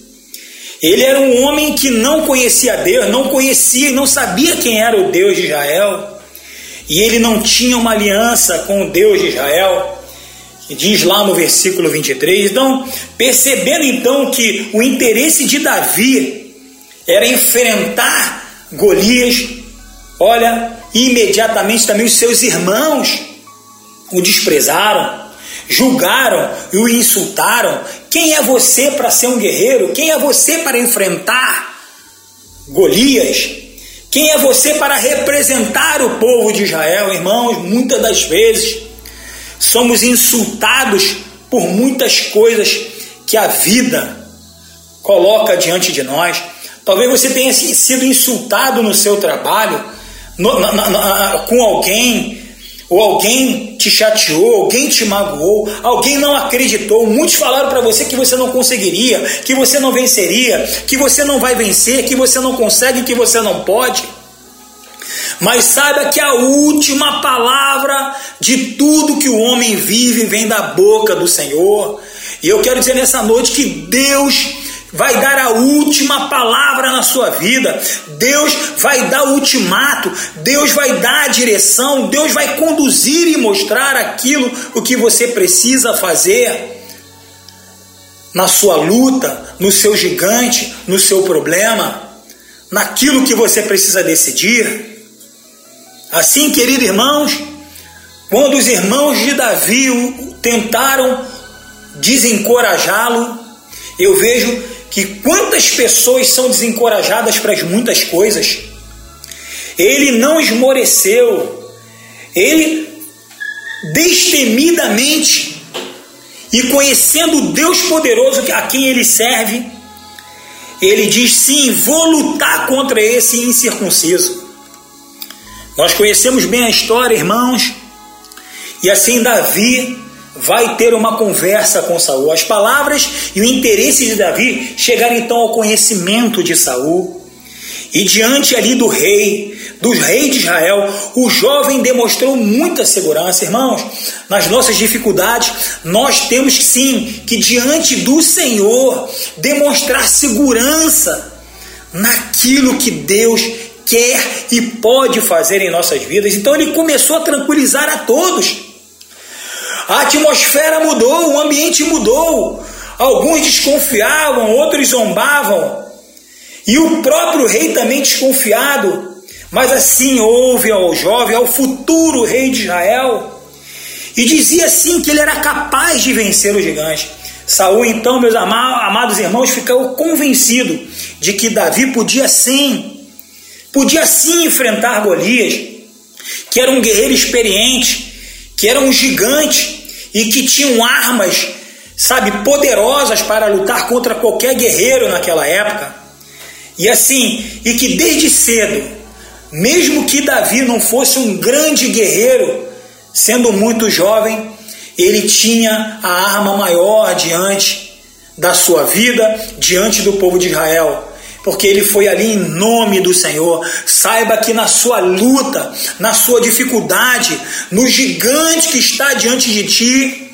Ele 0.80 1.02
era 1.02 1.18
um 1.18 1.42
homem 1.42 1.74
que 1.74 1.90
não 1.90 2.26
conhecia 2.26 2.76
Deus, 2.76 3.08
não 3.08 3.28
conhecia 3.28 3.88
e 3.88 3.92
não 3.92 4.06
sabia 4.06 4.56
quem 4.56 4.80
era 4.80 4.96
o 5.00 5.10
Deus 5.10 5.36
de 5.36 5.46
Israel. 5.46 6.20
E 6.88 7.00
ele 7.00 7.18
não 7.18 7.42
tinha 7.42 7.76
uma 7.76 7.92
aliança 7.92 8.58
com 8.60 8.86
o 8.86 8.90
Deus 8.90 9.20
de 9.20 9.28
Israel. 9.28 10.02
Diz 10.70 11.02
lá 11.02 11.24
no 11.24 11.34
versículo 11.34 11.90
23. 11.90 12.52
Então, 12.52 12.88
percebendo 13.18 13.84
então 13.84 14.30
que 14.30 14.70
o 14.72 14.82
interesse 14.82 15.44
de 15.44 15.58
Davi 15.58 16.54
era 17.06 17.26
enfrentar 17.26 18.66
Golias, 18.72 19.44
olha, 20.20 20.83
imediatamente 20.94 21.86
também 21.86 22.06
os 22.06 22.16
seus 22.16 22.42
irmãos 22.42 23.20
o 24.12 24.22
desprezaram 24.22 25.24
julgaram 25.68 26.50
e 26.72 26.76
o 26.76 26.88
insultaram. 26.88 27.80
Quem 28.10 28.34
é 28.34 28.42
você 28.42 28.92
para 28.92 29.10
ser 29.10 29.28
um 29.28 29.38
guerreiro? 29.38 29.92
Quem 29.92 30.10
é 30.10 30.18
você 30.18 30.58
para 30.58 30.78
enfrentar 30.78 31.74
Golias? 32.68 33.50
Quem 34.10 34.30
é 34.30 34.38
você 34.38 34.74
para 34.74 34.94
representar 34.94 36.00
o 36.02 36.18
povo 36.18 36.52
de 36.52 36.64
Israel, 36.64 37.12
irmãos? 37.12 37.58
Muitas 37.58 38.00
das 38.00 38.22
vezes 38.22 38.82
somos 39.58 40.02
insultados 40.02 41.16
por 41.50 41.62
muitas 41.62 42.20
coisas 42.20 42.80
que 43.26 43.36
a 43.36 43.48
vida 43.48 44.28
coloca 45.02 45.56
diante 45.56 45.92
de 45.92 46.02
nós. 46.02 46.42
Talvez 46.84 47.10
você 47.10 47.30
tenha 47.30 47.52
sido 47.52 48.04
insultado 48.04 48.82
no 48.82 48.94
seu 48.94 49.16
trabalho, 49.16 49.82
no, 50.38 50.58
na, 50.60 50.72
na, 50.72 51.38
com 51.48 51.62
alguém 51.62 52.42
ou 52.88 53.00
alguém 53.00 53.76
te 53.76 53.90
chateou, 53.90 54.62
alguém 54.62 54.88
te 54.88 55.04
magoou, 55.04 55.68
alguém 55.82 56.18
não 56.18 56.36
acreditou, 56.36 57.06
muitos 57.06 57.34
falaram 57.34 57.68
para 57.68 57.80
você 57.80 58.04
que 58.04 58.14
você 58.14 58.36
não 58.36 58.50
conseguiria, 58.50 59.20
que 59.44 59.54
você 59.54 59.80
não 59.80 59.90
venceria, 59.90 60.58
que 60.86 60.96
você 60.96 61.24
não 61.24 61.40
vai 61.40 61.54
vencer, 61.54 62.04
que 62.04 62.14
você 62.14 62.38
não 62.40 62.56
consegue, 62.56 63.02
que 63.02 63.14
você 63.14 63.40
não 63.40 63.64
pode. 63.64 64.04
Mas 65.40 65.64
saiba 65.64 66.06
que 66.06 66.20
a 66.20 66.34
última 66.34 67.20
palavra 67.20 68.14
de 68.40 68.74
tudo 68.74 69.18
que 69.18 69.28
o 69.28 69.38
homem 69.38 69.76
vive 69.76 70.26
vem 70.26 70.46
da 70.46 70.62
boca 70.68 71.14
do 71.14 71.26
Senhor. 71.26 72.00
E 72.42 72.48
eu 72.48 72.60
quero 72.60 72.80
dizer 72.80 72.94
nessa 72.94 73.22
noite 73.22 73.52
que 73.52 73.64
Deus 73.64 74.63
vai 74.94 75.20
dar 75.20 75.38
a 75.38 75.50
última 75.50 76.28
palavra 76.28 76.92
na 76.92 77.02
sua 77.02 77.30
vida, 77.30 77.82
Deus 78.16 78.54
vai 78.78 79.08
dar 79.08 79.24
o 79.24 79.34
ultimato, 79.34 80.10
Deus 80.36 80.70
vai 80.70 81.00
dar 81.00 81.24
a 81.24 81.28
direção, 81.28 82.06
Deus 82.06 82.32
vai 82.32 82.56
conduzir 82.56 83.26
e 83.26 83.36
mostrar 83.36 83.96
aquilo 83.96 84.50
o 84.72 84.80
que 84.80 84.96
você 84.96 85.28
precisa 85.28 85.94
fazer 85.94 86.72
na 88.32 88.46
sua 88.46 88.76
luta, 88.76 89.56
no 89.58 89.70
seu 89.70 89.96
gigante, 89.96 90.74
no 90.86 90.98
seu 90.98 91.22
problema, 91.22 92.02
naquilo 92.70 93.24
que 93.24 93.34
você 93.34 93.62
precisa 93.62 94.02
decidir. 94.02 94.94
Assim, 96.12 96.50
queridos 96.50 96.84
irmãos, 96.84 97.36
quando 98.30 98.56
os 98.56 98.68
irmãos 98.68 99.18
de 99.18 99.34
Davi 99.34 100.36
tentaram 100.40 101.26
desencorajá-lo, 101.96 103.38
eu 103.98 104.16
vejo 104.16 104.73
que 104.90 105.04
quantas 105.16 105.70
pessoas 105.70 106.28
são 106.28 106.48
desencorajadas 106.48 107.38
para 107.38 107.52
as 107.52 107.62
muitas 107.62 108.04
coisas. 108.04 108.58
Ele 109.76 110.12
não 110.12 110.40
esmoreceu, 110.40 111.72
ele 112.34 112.88
destemidamente 113.92 115.62
e 116.52 116.62
conhecendo 116.68 117.38
o 117.38 117.52
Deus 117.52 117.82
poderoso 117.82 118.40
a 118.52 118.62
quem 118.62 118.86
ele 118.86 119.04
serve, 119.04 119.66
ele 120.80 121.08
diz: 121.08 121.34
sim, 121.34 121.72
vou 121.72 122.06
lutar 122.10 122.68
contra 122.68 123.02
esse 123.02 123.40
incircunciso. 123.40 124.44
Nós 125.76 125.92
conhecemos 125.94 126.44
bem 126.44 126.64
a 126.64 126.70
história, 126.70 127.16
irmãos, 127.16 127.72
e 128.80 128.88
assim 128.88 129.20
Davi 129.20 130.03
vai 130.36 130.76
ter 130.76 130.94
uma 130.94 131.16
conversa 131.16 131.82
com 131.82 131.98
Saul. 131.98 132.32
As 132.32 132.42
palavras 132.42 133.08
e 133.34 133.40
o 133.40 133.44
interesse 133.44 134.06
de 134.06 134.16
Davi 134.16 134.74
chegaram 134.76 135.16
então 135.16 135.36
ao 135.36 135.52
conhecimento 135.52 136.42
de 136.42 136.56
Saul. 136.56 137.22
E 137.92 138.02
diante 138.02 138.56
ali 138.56 138.74
do 138.74 138.88
rei, 138.88 139.56
dos 139.80 139.96
reis 139.98 140.32
de 140.32 140.40
Israel, 140.40 140.92
o 141.14 141.30
jovem 141.30 141.80
demonstrou 141.80 142.34
muita 142.34 142.84
segurança, 142.84 143.44
irmãos. 143.44 143.84
Nas 144.28 144.48
nossas 144.48 144.76
dificuldades, 144.76 145.52
nós 145.84 146.22
temos 146.28 146.54
sim 146.54 147.22
que 147.24 147.36
diante 147.36 147.96
do 147.96 148.20
Senhor 148.20 149.08
demonstrar 149.36 150.08
segurança 150.08 151.32
naquilo 151.92 152.78
que 152.78 152.90
Deus 152.90 153.40
quer 153.86 154.46
e 154.50 154.60
pode 154.60 155.20
fazer 155.20 155.62
em 155.62 155.70
nossas 155.70 156.02
vidas. 156.02 156.34
Então 156.34 156.56
ele 156.56 156.72
começou 156.72 157.16
a 157.16 157.20
tranquilizar 157.20 157.88
a 157.88 157.98
todos. 157.98 158.73
A 159.94 160.00
atmosfera 160.00 160.80
mudou, 160.80 161.34
o 161.34 161.40
ambiente 161.40 161.84
mudou. 161.84 162.60
Alguns 162.98 163.42
desconfiavam, 163.42 164.50
outros 164.50 164.88
zombavam. 164.88 165.84
E 166.66 166.76
o 166.78 167.00
próprio 167.00 167.46
rei 167.46 167.72
também 167.72 168.00
desconfiado. 168.00 169.22
Mas 169.52 169.70
assim 169.70 170.18
houve 170.18 170.72
ao 170.72 170.92
jovem, 170.96 171.36
ao 171.36 171.46
futuro 171.46 172.24
rei 172.24 172.50
de 172.50 172.62
Israel. 172.62 173.40
E 174.16 174.24
dizia 174.24 174.66
assim 174.66 175.00
que 175.00 175.12
ele 175.12 175.20
era 175.20 175.36
capaz 175.36 176.02
de 176.02 176.12
vencer 176.12 176.56
o 176.56 176.60
gigante. 176.60 177.08
Saul, 177.46 177.84
então, 177.84 178.20
meus 178.20 178.34
amados 178.34 179.20
irmãos, 179.20 179.50
ficou 179.50 179.90
convencido 179.90 180.88
de 181.20 181.34
que 181.34 181.50
Davi 181.50 181.92
podia 181.92 182.26
sim, 182.26 183.06
podia 183.72 184.04
sim 184.04 184.46
enfrentar 184.46 185.04
Golias, 185.04 185.54
que 186.50 186.58
era 186.58 186.72
um 186.72 186.80
guerreiro 186.80 187.14
experiente, 187.14 188.12
que 188.56 188.66
era 188.66 188.80
um 188.80 188.92
gigante 188.92 189.83
e 190.14 190.26
que 190.26 190.46
tinham 190.46 190.84
armas, 190.84 191.48
sabe, 191.96 192.30
poderosas 192.44 193.20
para 193.20 193.48
lutar 193.48 193.88
contra 193.88 194.14
qualquer 194.14 194.54
guerreiro 194.54 195.10
naquela 195.10 195.44
época. 195.44 195.92
E 196.78 196.88
assim, 196.88 197.44
e 197.64 197.74
que 197.74 197.96
desde 197.96 198.30
cedo, 198.30 198.88
mesmo 199.50 200.06
que 200.06 200.22
Davi 200.22 200.62
não 200.62 200.80
fosse 200.80 201.18
um 201.18 201.36
grande 201.36 201.88
guerreiro, 201.88 202.68
sendo 203.12 203.52
muito 203.52 203.90
jovem, 203.90 204.52
ele 204.96 205.28
tinha 205.28 205.98
a 206.02 206.36
arma 206.36 206.56
maior 206.56 207.14
diante 207.16 208.00
da 208.38 208.54
sua 208.54 208.84
vida, 208.84 209.40
diante 209.58 210.02
do 210.02 210.14
povo 210.14 210.38
de 210.38 210.48
Israel 210.48 211.13
porque 211.44 211.66
ele 211.66 211.84
foi 211.84 212.08
ali 212.08 212.32
em 212.32 212.38
nome 212.38 213.00
do 213.00 213.12
Senhor. 213.12 213.64
Saiba 213.84 214.38
que 214.38 214.54
na 214.54 214.66
sua 214.66 214.98
luta, 214.98 215.72
na 216.00 216.14
sua 216.14 216.40
dificuldade, 216.40 217.38
no 217.70 217.86
gigante 217.86 218.68
que 218.68 218.78
está 218.78 219.12
diante 219.12 219.52
de 219.52 219.64
ti, 219.64 220.32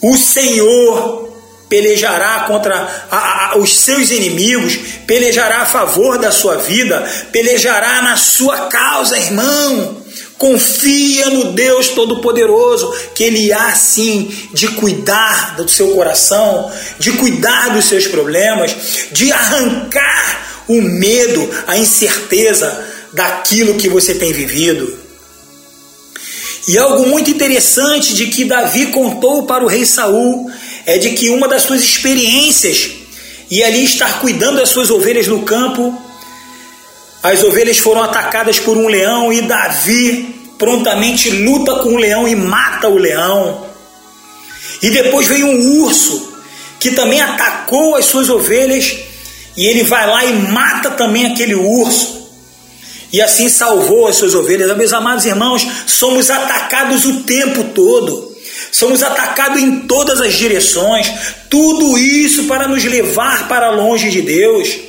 o 0.00 0.16
Senhor 0.16 1.26
pelejará 1.68 2.44
contra 2.46 3.06
a, 3.10 3.50
a, 3.50 3.58
os 3.58 3.76
seus 3.80 4.12
inimigos, 4.12 4.78
pelejará 5.04 5.62
a 5.62 5.66
favor 5.66 6.16
da 6.18 6.30
sua 6.30 6.58
vida, 6.58 7.04
pelejará 7.32 8.00
na 8.02 8.16
sua 8.16 8.68
causa, 8.68 9.18
irmão. 9.18 10.05
Confia 10.38 11.30
no 11.30 11.52
Deus 11.52 11.88
Todo-Poderoso, 11.88 12.92
que 13.14 13.24
Ele 13.24 13.52
há 13.52 13.74
sim 13.74 14.30
de 14.52 14.68
cuidar 14.68 15.56
do 15.56 15.68
seu 15.68 15.88
coração, 15.94 16.70
de 16.98 17.12
cuidar 17.12 17.70
dos 17.70 17.86
seus 17.86 18.06
problemas, 18.06 18.76
de 19.12 19.32
arrancar 19.32 20.64
o 20.68 20.82
medo, 20.82 21.48
a 21.66 21.78
incerteza 21.78 22.84
daquilo 23.12 23.76
que 23.76 23.88
você 23.88 24.14
tem 24.14 24.32
vivido. 24.32 25.06
E 26.68 26.76
algo 26.76 27.06
muito 27.06 27.30
interessante 27.30 28.12
de 28.12 28.26
que 28.26 28.44
Davi 28.44 28.86
contou 28.86 29.44
para 29.44 29.64
o 29.64 29.68
rei 29.68 29.86
Saul 29.86 30.50
é 30.84 30.98
de 30.98 31.10
que 31.10 31.30
uma 31.30 31.46
das 31.46 31.62
suas 31.62 31.82
experiências 31.82 32.90
e 33.48 33.62
ali 33.62 33.84
estar 33.84 34.20
cuidando 34.20 34.56
das 34.56 34.70
suas 34.70 34.90
ovelhas 34.90 35.28
no 35.28 35.42
campo 35.42 36.05
as 37.22 37.42
ovelhas 37.42 37.78
foram 37.78 38.02
atacadas 38.02 38.58
por 38.58 38.76
um 38.76 38.88
leão 38.88 39.32
e 39.32 39.42
Davi 39.42 40.34
prontamente 40.58 41.30
luta 41.30 41.76
com 41.76 41.94
o 41.94 41.96
leão 41.96 42.26
e 42.26 42.34
mata 42.34 42.88
o 42.88 42.96
leão. 42.96 43.66
E 44.82 44.90
depois 44.90 45.26
veio 45.26 45.46
um 45.46 45.82
urso 45.82 46.34
que 46.78 46.90
também 46.90 47.20
atacou 47.20 47.96
as 47.96 48.04
suas 48.04 48.28
ovelhas 48.28 48.96
e 49.56 49.66
ele 49.66 49.82
vai 49.82 50.06
lá 50.06 50.24
e 50.24 50.32
mata 50.34 50.90
também 50.90 51.26
aquele 51.26 51.54
urso. 51.54 52.16
E 53.12 53.22
assim 53.22 53.48
salvou 53.48 54.06
as 54.06 54.16
suas 54.16 54.34
ovelhas. 54.34 54.76
Meus 54.76 54.92
amados 54.92 55.24
irmãos, 55.24 55.66
somos 55.86 56.30
atacados 56.30 57.04
o 57.06 57.22
tempo 57.22 57.64
todo. 57.72 58.34
Somos 58.70 59.02
atacados 59.02 59.62
em 59.62 59.80
todas 59.80 60.20
as 60.20 60.34
direções. 60.34 61.10
Tudo 61.48 61.96
isso 61.96 62.44
para 62.44 62.68
nos 62.68 62.84
levar 62.84 63.48
para 63.48 63.70
longe 63.70 64.10
de 64.10 64.20
Deus. 64.20 64.85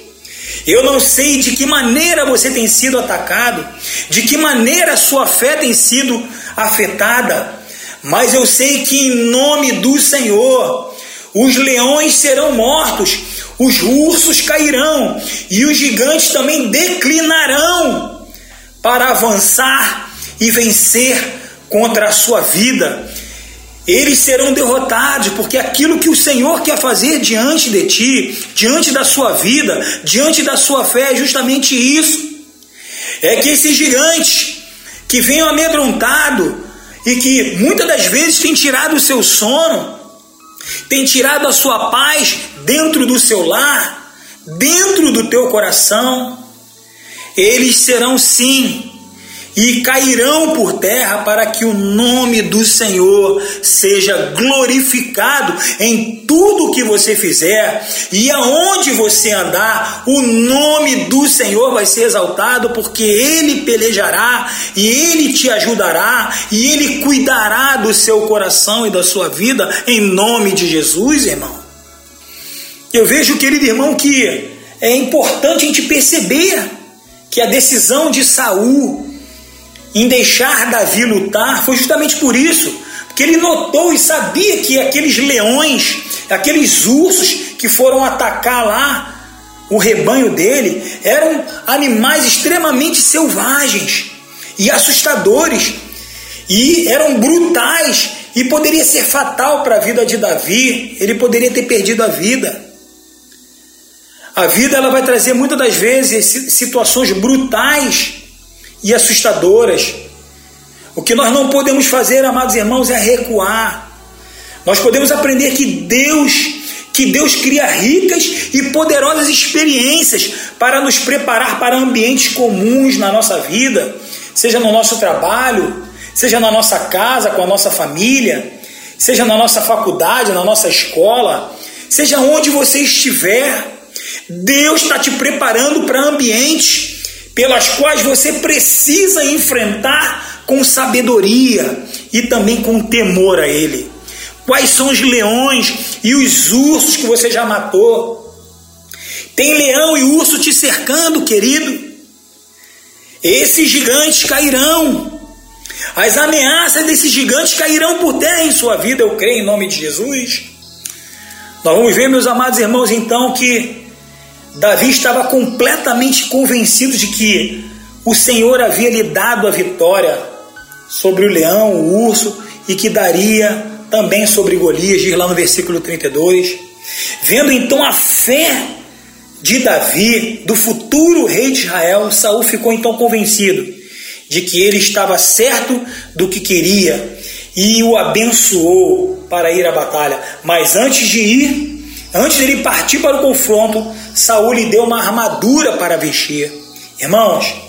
Eu 0.67 0.83
não 0.83 0.99
sei 0.99 1.39
de 1.39 1.53
que 1.53 1.65
maneira 1.65 2.25
você 2.25 2.51
tem 2.51 2.67
sido 2.67 2.99
atacado, 2.99 3.65
de 4.09 4.23
que 4.23 4.35
maneira 4.35 4.97
sua 4.97 5.25
fé 5.25 5.55
tem 5.55 5.73
sido 5.73 6.21
afetada, 6.57 7.57
mas 8.03 8.33
eu 8.33 8.45
sei 8.45 8.83
que 8.83 9.07
em 9.07 9.15
nome 9.31 9.71
do 9.73 9.97
Senhor 9.97 10.93
os 11.33 11.55
leões 11.55 12.13
serão 12.15 12.51
mortos, 12.51 13.17
os 13.57 13.81
ursos 13.81 14.41
cairão 14.41 15.21
e 15.49 15.63
os 15.63 15.77
gigantes 15.77 16.29
também 16.31 16.69
declinarão 16.69 18.27
para 18.81 19.11
avançar 19.11 20.11
e 20.37 20.51
vencer 20.51 21.17
contra 21.69 22.09
a 22.09 22.11
sua 22.11 22.41
vida 22.41 23.09
eles 23.87 24.19
serão 24.19 24.51
derrotados, 24.51 25.29
porque 25.29 25.57
aquilo 25.57 25.97
que 25.97 26.09
o 26.09 26.15
Senhor 26.15 26.61
quer 26.61 26.77
fazer 26.77 27.19
diante 27.19 27.69
de 27.69 27.85
ti, 27.85 28.45
diante 28.53 28.91
da 28.91 29.05
sua 29.05 29.31
vida, 29.33 30.01
diante 30.03 30.43
da 30.43 30.57
sua 30.57 30.83
fé, 30.83 31.13
é 31.13 31.15
justamente 31.15 31.73
isso. 31.73 32.27
É 33.21 33.37
que 33.37 33.47
esse 33.47 33.73
gigante 33.73 34.61
que 35.07 35.21
vem 35.21 35.39
amedrontado 35.39 36.65
e 37.05 37.15
que 37.15 37.55
muitas 37.59 37.87
das 37.87 38.07
vezes 38.07 38.39
tem 38.39 38.53
tirado 38.53 38.97
o 38.97 38.99
seu 38.99 39.23
sono, 39.23 39.97
tem 40.89 41.05
tirado 41.05 41.47
a 41.47 41.53
sua 41.53 41.89
paz 41.89 42.35
dentro 42.65 43.05
do 43.05 43.17
seu 43.17 43.45
lar, 43.45 44.13
dentro 44.57 45.13
do 45.13 45.29
teu 45.29 45.47
coração, 45.47 46.37
eles 47.37 47.77
serão 47.77 48.17
sim 48.17 48.96
e 49.57 49.81
cairão 49.81 50.53
por 50.53 50.73
terra 50.73 51.23
para 51.23 51.47
que 51.47 51.65
o 51.65 51.73
nome 51.73 52.43
do 52.43 52.63
Senhor 52.63 53.41
seja 53.63 54.35
glorificado 54.37 55.51
em 55.79 56.23
tudo 56.27 56.71
que 56.71 56.83
você 56.83 57.15
fizer 57.15 57.83
e 58.11 58.29
aonde 58.29 58.91
você 58.91 59.31
andar, 59.31 60.03
o 60.05 60.21
nome 60.21 61.05
do 61.05 61.27
Senhor 61.27 61.73
vai 61.73 61.87
ser 61.87 62.03
exaltado, 62.03 62.69
porque 62.69 63.01
Ele 63.01 63.61
pelejará 63.61 64.47
e 64.75 64.87
Ele 64.87 65.33
te 65.33 65.49
ajudará 65.49 66.31
e 66.51 66.71
Ele 66.73 66.99
cuidará 66.99 67.77
do 67.77 67.91
seu 67.95 68.21
coração 68.27 68.85
e 68.85 68.91
da 68.91 69.01
sua 69.01 69.27
vida 69.27 69.67
em 69.87 70.01
nome 70.01 70.51
de 70.51 70.67
Jesus, 70.67 71.25
irmão. 71.25 71.57
Eu 72.93 73.07
vejo, 73.07 73.37
querido 73.37 73.65
irmão, 73.65 73.95
que 73.95 74.51
é 74.79 74.95
importante 74.95 75.63
a 75.63 75.67
gente 75.67 75.81
perceber 75.83 76.63
que 77.31 77.41
a 77.41 77.47
decisão 77.47 78.11
de 78.11 78.23
Saul 78.23 79.06
em 80.01 80.07
deixar 80.07 80.69
Davi 80.69 81.05
lutar 81.05 81.65
foi 81.65 81.75
justamente 81.75 82.17
por 82.17 82.35
isso, 82.35 82.75
que 83.15 83.23
ele 83.23 83.37
notou 83.37 83.91
e 83.91 83.97
sabia 83.97 84.57
que 84.57 84.79
aqueles 84.79 85.17
leões, 85.17 85.97
aqueles 86.29 86.85
ursos 86.85 87.55
que 87.57 87.67
foram 87.67 88.03
atacar 88.03 88.65
lá 88.65 89.13
o 89.69 89.77
rebanho 89.77 90.31
dele, 90.31 90.99
eram 91.03 91.43
animais 91.65 92.25
extremamente 92.25 93.01
selvagens 93.01 94.11
e 94.57 94.69
assustadores, 94.69 95.73
e 96.47 96.87
eram 96.87 97.19
brutais, 97.19 98.09
e 98.35 98.45
poderia 98.45 98.85
ser 98.85 99.03
fatal 99.03 99.63
para 99.63 99.77
a 99.77 99.79
vida 99.79 100.05
de 100.05 100.17
Davi, 100.17 100.95
ele 100.99 101.15
poderia 101.15 101.51
ter 101.51 101.63
perdido 101.63 102.03
a 102.03 102.07
vida. 102.07 102.65
A 104.35 104.45
vida 104.45 104.77
ela 104.77 104.91
vai 104.91 105.03
trazer 105.03 105.33
muitas 105.33 105.57
das 105.57 105.75
vezes 105.75 106.53
situações 106.53 107.11
brutais 107.13 108.16
e 108.83 108.93
assustadoras. 108.93 109.93
O 110.95 111.01
que 111.01 111.15
nós 111.15 111.31
não 111.31 111.49
podemos 111.49 111.85
fazer, 111.85 112.25
amados 112.25 112.55
irmãos, 112.55 112.89
é 112.89 112.97
recuar. 112.97 113.91
Nós 114.65 114.79
podemos 114.79 115.11
aprender 115.11 115.51
que 115.51 115.65
Deus, 115.65 116.33
que 116.91 117.05
Deus 117.05 117.35
cria 117.35 117.65
ricas 117.67 118.49
e 118.53 118.63
poderosas 118.71 119.29
experiências 119.29 120.31
para 120.57 120.81
nos 120.81 120.97
preparar 120.99 121.59
para 121.59 121.77
ambientes 121.77 122.33
comuns 122.33 122.97
na 122.97 123.11
nossa 123.11 123.39
vida, 123.41 123.95
seja 124.33 124.59
no 124.59 124.71
nosso 124.71 124.97
trabalho, 124.97 125.83
seja 126.13 126.39
na 126.39 126.51
nossa 126.51 126.79
casa, 126.79 127.29
com 127.29 127.43
a 127.43 127.47
nossa 127.47 127.69
família, 127.69 128.59
seja 128.97 129.23
na 129.23 129.37
nossa 129.37 129.61
faculdade, 129.61 130.31
na 130.31 130.43
nossa 130.43 130.67
escola, 130.67 131.55
seja 131.89 132.19
onde 132.19 132.49
você 132.49 132.79
estiver. 132.79 133.75
Deus 134.27 134.81
está 134.81 134.97
te 134.99 135.11
preparando 135.11 135.83
para 135.83 136.01
ambientes 136.01 136.96
pelas 137.37 137.69
quais 137.69 138.01
você 138.01 138.33
precisa 138.33 139.23
enfrentar 139.23 140.41
com 140.47 140.63
sabedoria 140.63 141.85
e 142.11 142.23
também 142.23 142.63
com 142.63 142.81
temor 142.81 143.39
a 143.39 143.47
Ele. 143.47 143.91
Quais 144.43 144.71
são 144.71 144.89
os 144.89 144.99
leões 145.01 145.99
e 146.03 146.15
os 146.15 146.51
ursos 146.51 146.95
que 146.95 147.05
você 147.05 147.29
já 147.29 147.45
matou? 147.45 148.25
Tem 149.35 149.53
leão 149.53 149.95
e 149.95 150.01
urso 150.01 150.39
te 150.39 150.51
cercando, 150.51 151.25
querido. 151.25 151.93
Esses 153.21 153.69
gigantes 153.69 154.23
cairão. 154.23 155.21
As 155.95 156.17
ameaças 156.17 156.87
desses 156.87 157.11
gigantes 157.11 157.53
cairão 157.53 157.99
por 157.99 158.15
terra 158.15 158.45
em 158.45 158.51
sua 158.51 158.77
vida, 158.77 159.03
eu 159.03 159.15
creio 159.15 159.43
em 159.43 159.45
nome 159.45 159.67
de 159.67 159.75
Jesus. 159.75 160.45
Nós 161.63 161.77
vamos 161.77 161.95
ver, 161.95 162.09
meus 162.09 162.25
amados 162.25 162.57
irmãos, 162.57 162.89
então, 162.89 163.31
que 163.35 163.86
Davi 164.59 164.89
estava 164.89 165.25
completamente 165.25 166.25
convencido 166.25 166.97
de 166.97 167.07
que 167.07 167.63
o 168.03 168.15
Senhor 168.15 168.61
havia 168.61 168.89
lhe 168.89 169.03
dado 169.03 169.47
a 169.47 169.51
vitória 169.51 170.17
sobre 170.89 171.25
o 171.25 171.29
leão, 171.29 171.73
o 171.73 172.07
urso, 172.07 172.43
e 172.67 172.75
que 172.75 172.89
daria 172.89 173.65
também 173.89 174.25
sobre 174.25 174.55
Golias, 174.55 175.01
diz 175.01 175.15
lá 175.15 175.27
no 175.27 175.35
versículo 175.35 175.79
32. 175.79 176.57
Vendo 177.23 177.51
então 177.51 177.83
a 177.83 177.91
fé 177.91 178.67
de 179.41 179.59
Davi, 179.59 180.41
do 180.45 180.55
futuro 180.55 181.25
rei 181.25 181.51
de 181.51 181.65
Israel, 181.65 182.11
Saul 182.11 182.43
ficou 182.43 182.73
então 182.73 182.97
convencido 182.97 183.75
de 184.29 184.41
que 184.41 184.61
ele 184.61 184.77
estava 184.77 185.17
certo 185.17 185.79
do 186.15 186.27
que 186.27 186.39
queria 186.39 187.19
e 187.55 187.83
o 187.83 187.95
abençoou 187.95 189.25
para 189.29 189.51
ir 189.51 189.65
à 189.65 189.71
batalha. 189.71 190.19
Mas 190.43 190.75
antes 190.75 191.07
de 191.07 191.19
ir, 191.19 191.76
antes 192.17 192.37
dele 192.37 192.63
partir 192.63 192.99
para 192.99 193.17
o 193.17 193.21
confronto, 193.21 193.93
Saul 194.13 194.53
lhe 194.53 194.65
deu 194.65 194.83
uma 194.83 194.99
armadura 194.99 195.73
para 195.73 195.97
vestir. 195.97 196.51
Irmãos, 196.99 197.67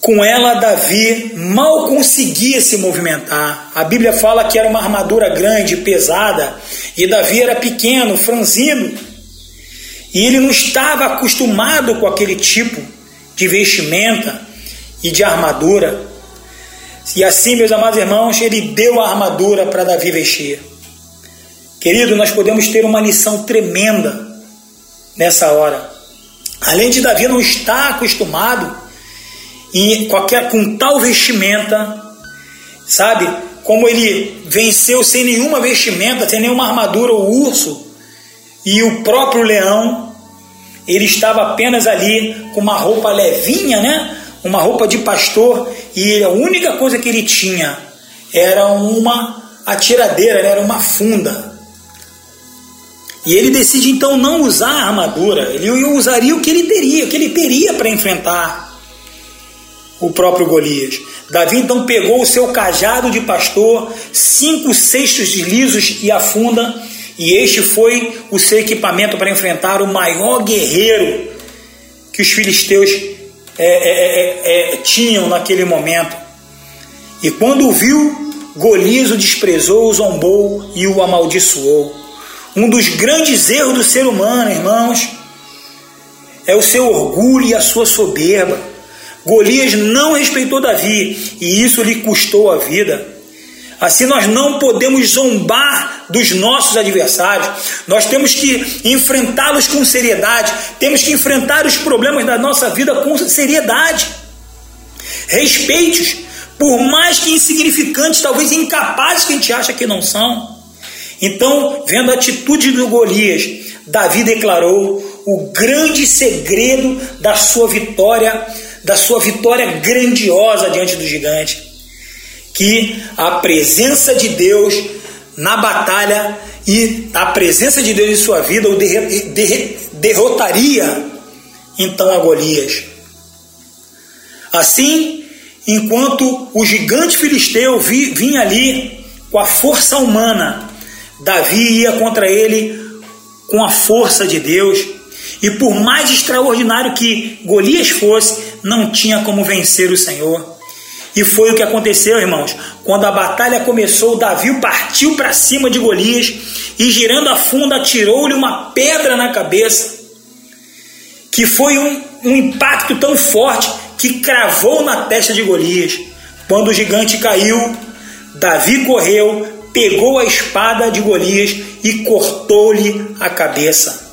com 0.00 0.24
ela 0.24 0.54
Davi 0.54 1.32
mal 1.34 1.86
conseguia 1.86 2.60
se 2.60 2.78
movimentar. 2.78 3.72
A 3.74 3.84
Bíblia 3.84 4.12
fala 4.12 4.44
que 4.44 4.58
era 4.58 4.68
uma 4.68 4.80
armadura 4.80 5.28
grande, 5.28 5.76
pesada, 5.78 6.56
e 6.96 7.06
Davi 7.06 7.42
era 7.42 7.56
pequeno, 7.56 8.16
franzino. 8.16 8.98
E 10.14 10.24
ele 10.24 10.40
não 10.40 10.50
estava 10.50 11.04
acostumado 11.06 11.96
com 11.96 12.06
aquele 12.06 12.36
tipo 12.36 12.80
de 13.36 13.48
vestimenta 13.48 14.40
e 15.02 15.10
de 15.10 15.22
armadura. 15.22 16.06
E 17.14 17.22
assim, 17.24 17.56
meus 17.56 17.72
amados 17.72 17.98
irmãos, 17.98 18.40
ele 18.40 18.72
deu 18.72 19.00
a 19.00 19.10
armadura 19.10 19.66
para 19.66 19.84
Davi 19.84 20.10
vestir. 20.10 20.67
Querido, 21.80 22.16
nós 22.16 22.32
podemos 22.32 22.66
ter 22.68 22.84
uma 22.84 23.00
lição 23.00 23.44
tremenda 23.44 24.26
nessa 25.16 25.52
hora. 25.52 25.90
Além 26.60 26.90
de 26.90 27.00
Davi 27.00 27.28
não 27.28 27.40
estar 27.40 27.90
acostumado 27.90 28.76
em 29.72 30.08
qualquer 30.08 30.50
com 30.50 30.76
tal 30.76 30.98
vestimenta, 30.98 32.02
sabe? 32.86 33.28
Como 33.62 33.88
ele 33.88 34.42
venceu 34.46 35.04
sem 35.04 35.24
nenhuma 35.24 35.60
vestimenta, 35.60 36.28
sem 36.28 36.40
nenhuma 36.40 36.66
armadura, 36.66 37.12
o 37.12 37.44
urso 37.46 37.86
e 38.66 38.82
o 38.82 39.02
próprio 39.02 39.44
leão, 39.44 40.12
ele 40.86 41.04
estava 41.04 41.52
apenas 41.52 41.86
ali 41.86 42.34
com 42.54 42.60
uma 42.60 42.76
roupa 42.76 43.12
levinha, 43.12 43.80
né? 43.80 44.16
Uma 44.42 44.60
roupa 44.60 44.88
de 44.88 44.98
pastor 44.98 45.72
e 45.94 46.24
a 46.24 46.28
única 46.28 46.72
coisa 46.76 46.98
que 46.98 47.08
ele 47.08 47.22
tinha 47.22 47.78
era 48.32 48.66
uma 48.66 49.42
atiradeira, 49.64 50.42
né? 50.42 50.48
era 50.48 50.60
uma 50.60 50.80
funda. 50.80 51.57
E 53.28 53.36
ele 53.36 53.50
decide 53.50 53.90
então 53.90 54.16
não 54.16 54.40
usar 54.40 54.70
a 54.70 54.86
armadura, 54.86 55.52
ele 55.52 55.68
usaria 55.84 56.34
o 56.34 56.40
que 56.40 56.48
ele 56.48 56.62
teria, 56.62 57.04
o 57.04 57.08
que 57.08 57.16
ele 57.16 57.28
teria 57.28 57.74
para 57.74 57.90
enfrentar 57.90 58.80
o 60.00 60.10
próprio 60.10 60.46
Golias. 60.46 60.98
Davi 61.28 61.58
então 61.58 61.84
pegou 61.84 62.22
o 62.22 62.26
seu 62.26 62.48
cajado 62.48 63.10
de 63.10 63.20
pastor, 63.20 63.92
cinco 64.14 64.72
cestos 64.72 65.28
de 65.28 65.42
lisos 65.42 65.98
e 66.00 66.10
afunda, 66.10 66.82
e 67.18 67.34
este 67.34 67.60
foi 67.60 68.18
o 68.30 68.38
seu 68.38 68.60
equipamento 68.60 69.18
para 69.18 69.30
enfrentar 69.30 69.82
o 69.82 69.86
maior 69.86 70.42
guerreiro 70.42 71.30
que 72.10 72.22
os 72.22 72.30
filisteus 72.30 72.90
é, 73.58 73.66
é, 73.66 74.72
é, 74.72 74.72
é 74.72 74.76
tinham 74.78 75.28
naquele 75.28 75.66
momento. 75.66 76.16
E 77.22 77.30
quando 77.30 77.68
o 77.68 77.72
viu, 77.72 78.32
Golias 78.56 79.10
o 79.10 79.18
desprezou, 79.18 79.90
o 79.90 79.92
zombou 79.92 80.72
e 80.74 80.86
o 80.86 81.02
amaldiçoou. 81.02 82.07
Um 82.56 82.68
dos 82.68 82.88
grandes 82.88 83.50
erros 83.50 83.74
do 83.74 83.84
ser 83.84 84.06
humano, 84.06 84.50
irmãos, 84.50 85.08
é 86.46 86.54
o 86.54 86.62
seu 86.62 86.90
orgulho 86.90 87.46
e 87.46 87.54
a 87.54 87.60
sua 87.60 87.86
soberba. 87.86 88.58
Golias 89.24 89.74
não 89.74 90.14
respeitou 90.14 90.60
Davi 90.60 91.36
e 91.40 91.62
isso 91.62 91.82
lhe 91.82 91.96
custou 91.96 92.50
a 92.50 92.56
vida. 92.56 93.18
Assim 93.80 94.06
nós 94.06 94.26
não 94.26 94.58
podemos 94.58 95.10
zombar 95.10 96.06
dos 96.08 96.32
nossos 96.32 96.76
adversários. 96.76 97.48
Nós 97.86 98.06
temos 98.06 98.34
que 98.34 98.80
enfrentá-los 98.84 99.68
com 99.68 99.84
seriedade. 99.84 100.52
Temos 100.80 101.02
que 101.02 101.12
enfrentar 101.12 101.64
os 101.64 101.76
problemas 101.76 102.26
da 102.26 102.36
nossa 102.38 102.70
vida 102.70 102.94
com 103.02 103.16
seriedade. 103.18 104.08
Respeite-os, 105.28 106.16
por 106.58 106.80
mais 106.80 107.20
que 107.20 107.30
insignificantes, 107.30 108.20
talvez 108.20 108.50
incapazes 108.50 109.24
que 109.24 109.32
a 109.32 109.36
gente 109.36 109.52
acha 109.52 109.72
que 109.72 109.86
não 109.86 110.02
são. 110.02 110.57
Então, 111.20 111.84
vendo 111.86 112.10
a 112.10 112.14
atitude 112.14 112.72
do 112.72 112.88
Golias, 112.88 113.48
Davi 113.86 114.22
declarou 114.22 115.22
o 115.26 115.50
grande 115.52 116.06
segredo 116.06 117.00
da 117.20 117.34
sua 117.34 117.68
vitória, 117.68 118.46
da 118.84 118.96
sua 118.96 119.20
vitória 119.20 119.66
grandiosa 119.80 120.70
diante 120.70 120.96
do 120.96 121.06
gigante, 121.06 121.62
que 122.54 123.02
a 123.16 123.32
presença 123.32 124.14
de 124.14 124.28
Deus 124.30 124.74
na 125.36 125.56
batalha 125.56 126.38
e 126.66 127.08
a 127.14 127.26
presença 127.26 127.82
de 127.82 127.94
Deus 127.94 128.10
em 128.10 128.16
sua 128.16 128.40
vida 128.42 128.68
o 128.68 128.76
derrotaria 129.94 131.06
então 131.78 132.10
a 132.12 132.18
Golias. 132.18 132.84
Assim, 134.52 135.24
enquanto 135.66 136.48
o 136.52 136.64
gigante 136.64 137.16
filisteu 137.16 137.78
vinha 137.78 138.40
ali 138.40 139.04
com 139.30 139.38
a 139.38 139.46
força 139.46 139.98
humana 139.98 140.67
Davi 141.20 141.80
ia 141.80 141.92
contra 141.92 142.30
ele 142.30 142.88
com 143.48 143.64
a 143.64 143.70
força 143.70 144.26
de 144.26 144.38
Deus, 144.38 144.78
e 145.42 145.50
por 145.52 145.74
mais 145.74 146.10
extraordinário 146.10 146.94
que 146.94 147.40
Golias 147.44 147.88
fosse, 147.88 148.56
não 148.62 148.90
tinha 148.90 149.20
como 149.20 149.44
vencer 149.44 149.90
o 149.90 149.96
Senhor. 149.96 150.58
E 151.16 151.24
foi 151.24 151.50
o 151.50 151.54
que 151.54 151.62
aconteceu, 151.62 152.18
irmãos. 152.18 152.54
Quando 152.84 153.04
a 153.04 153.10
batalha 153.10 153.60
começou, 153.60 154.16
Davi 154.16 154.60
partiu 154.60 155.16
para 155.16 155.32
cima 155.32 155.70
de 155.70 155.78
Golias 155.78 156.32
e, 156.78 156.90
girando 156.90 157.28
a 157.28 157.36
funda, 157.36 157.76
atirou-lhe 157.76 158.34
uma 158.34 158.70
pedra 158.70 159.16
na 159.16 159.30
cabeça, 159.32 159.98
que 161.32 161.46
foi 161.46 161.78
um, 161.78 162.02
um 162.24 162.36
impacto 162.36 162.96
tão 162.96 163.16
forte 163.16 163.68
que 163.96 164.20
cravou 164.20 164.84
na 164.84 165.02
testa 165.02 165.32
de 165.32 165.42
Golias. 165.42 165.98
Quando 166.46 166.68
o 166.68 166.74
gigante 166.74 167.18
caiu, 167.18 167.76
Davi 168.36 168.84
correu, 168.84 169.57
pegou 169.72 170.18
a 170.18 170.24
espada 170.24 170.90
de 170.90 171.00
Golias 171.00 171.56
e 171.82 172.04
cortou-lhe 172.04 173.14
a 173.20 173.30
cabeça. 173.30 174.06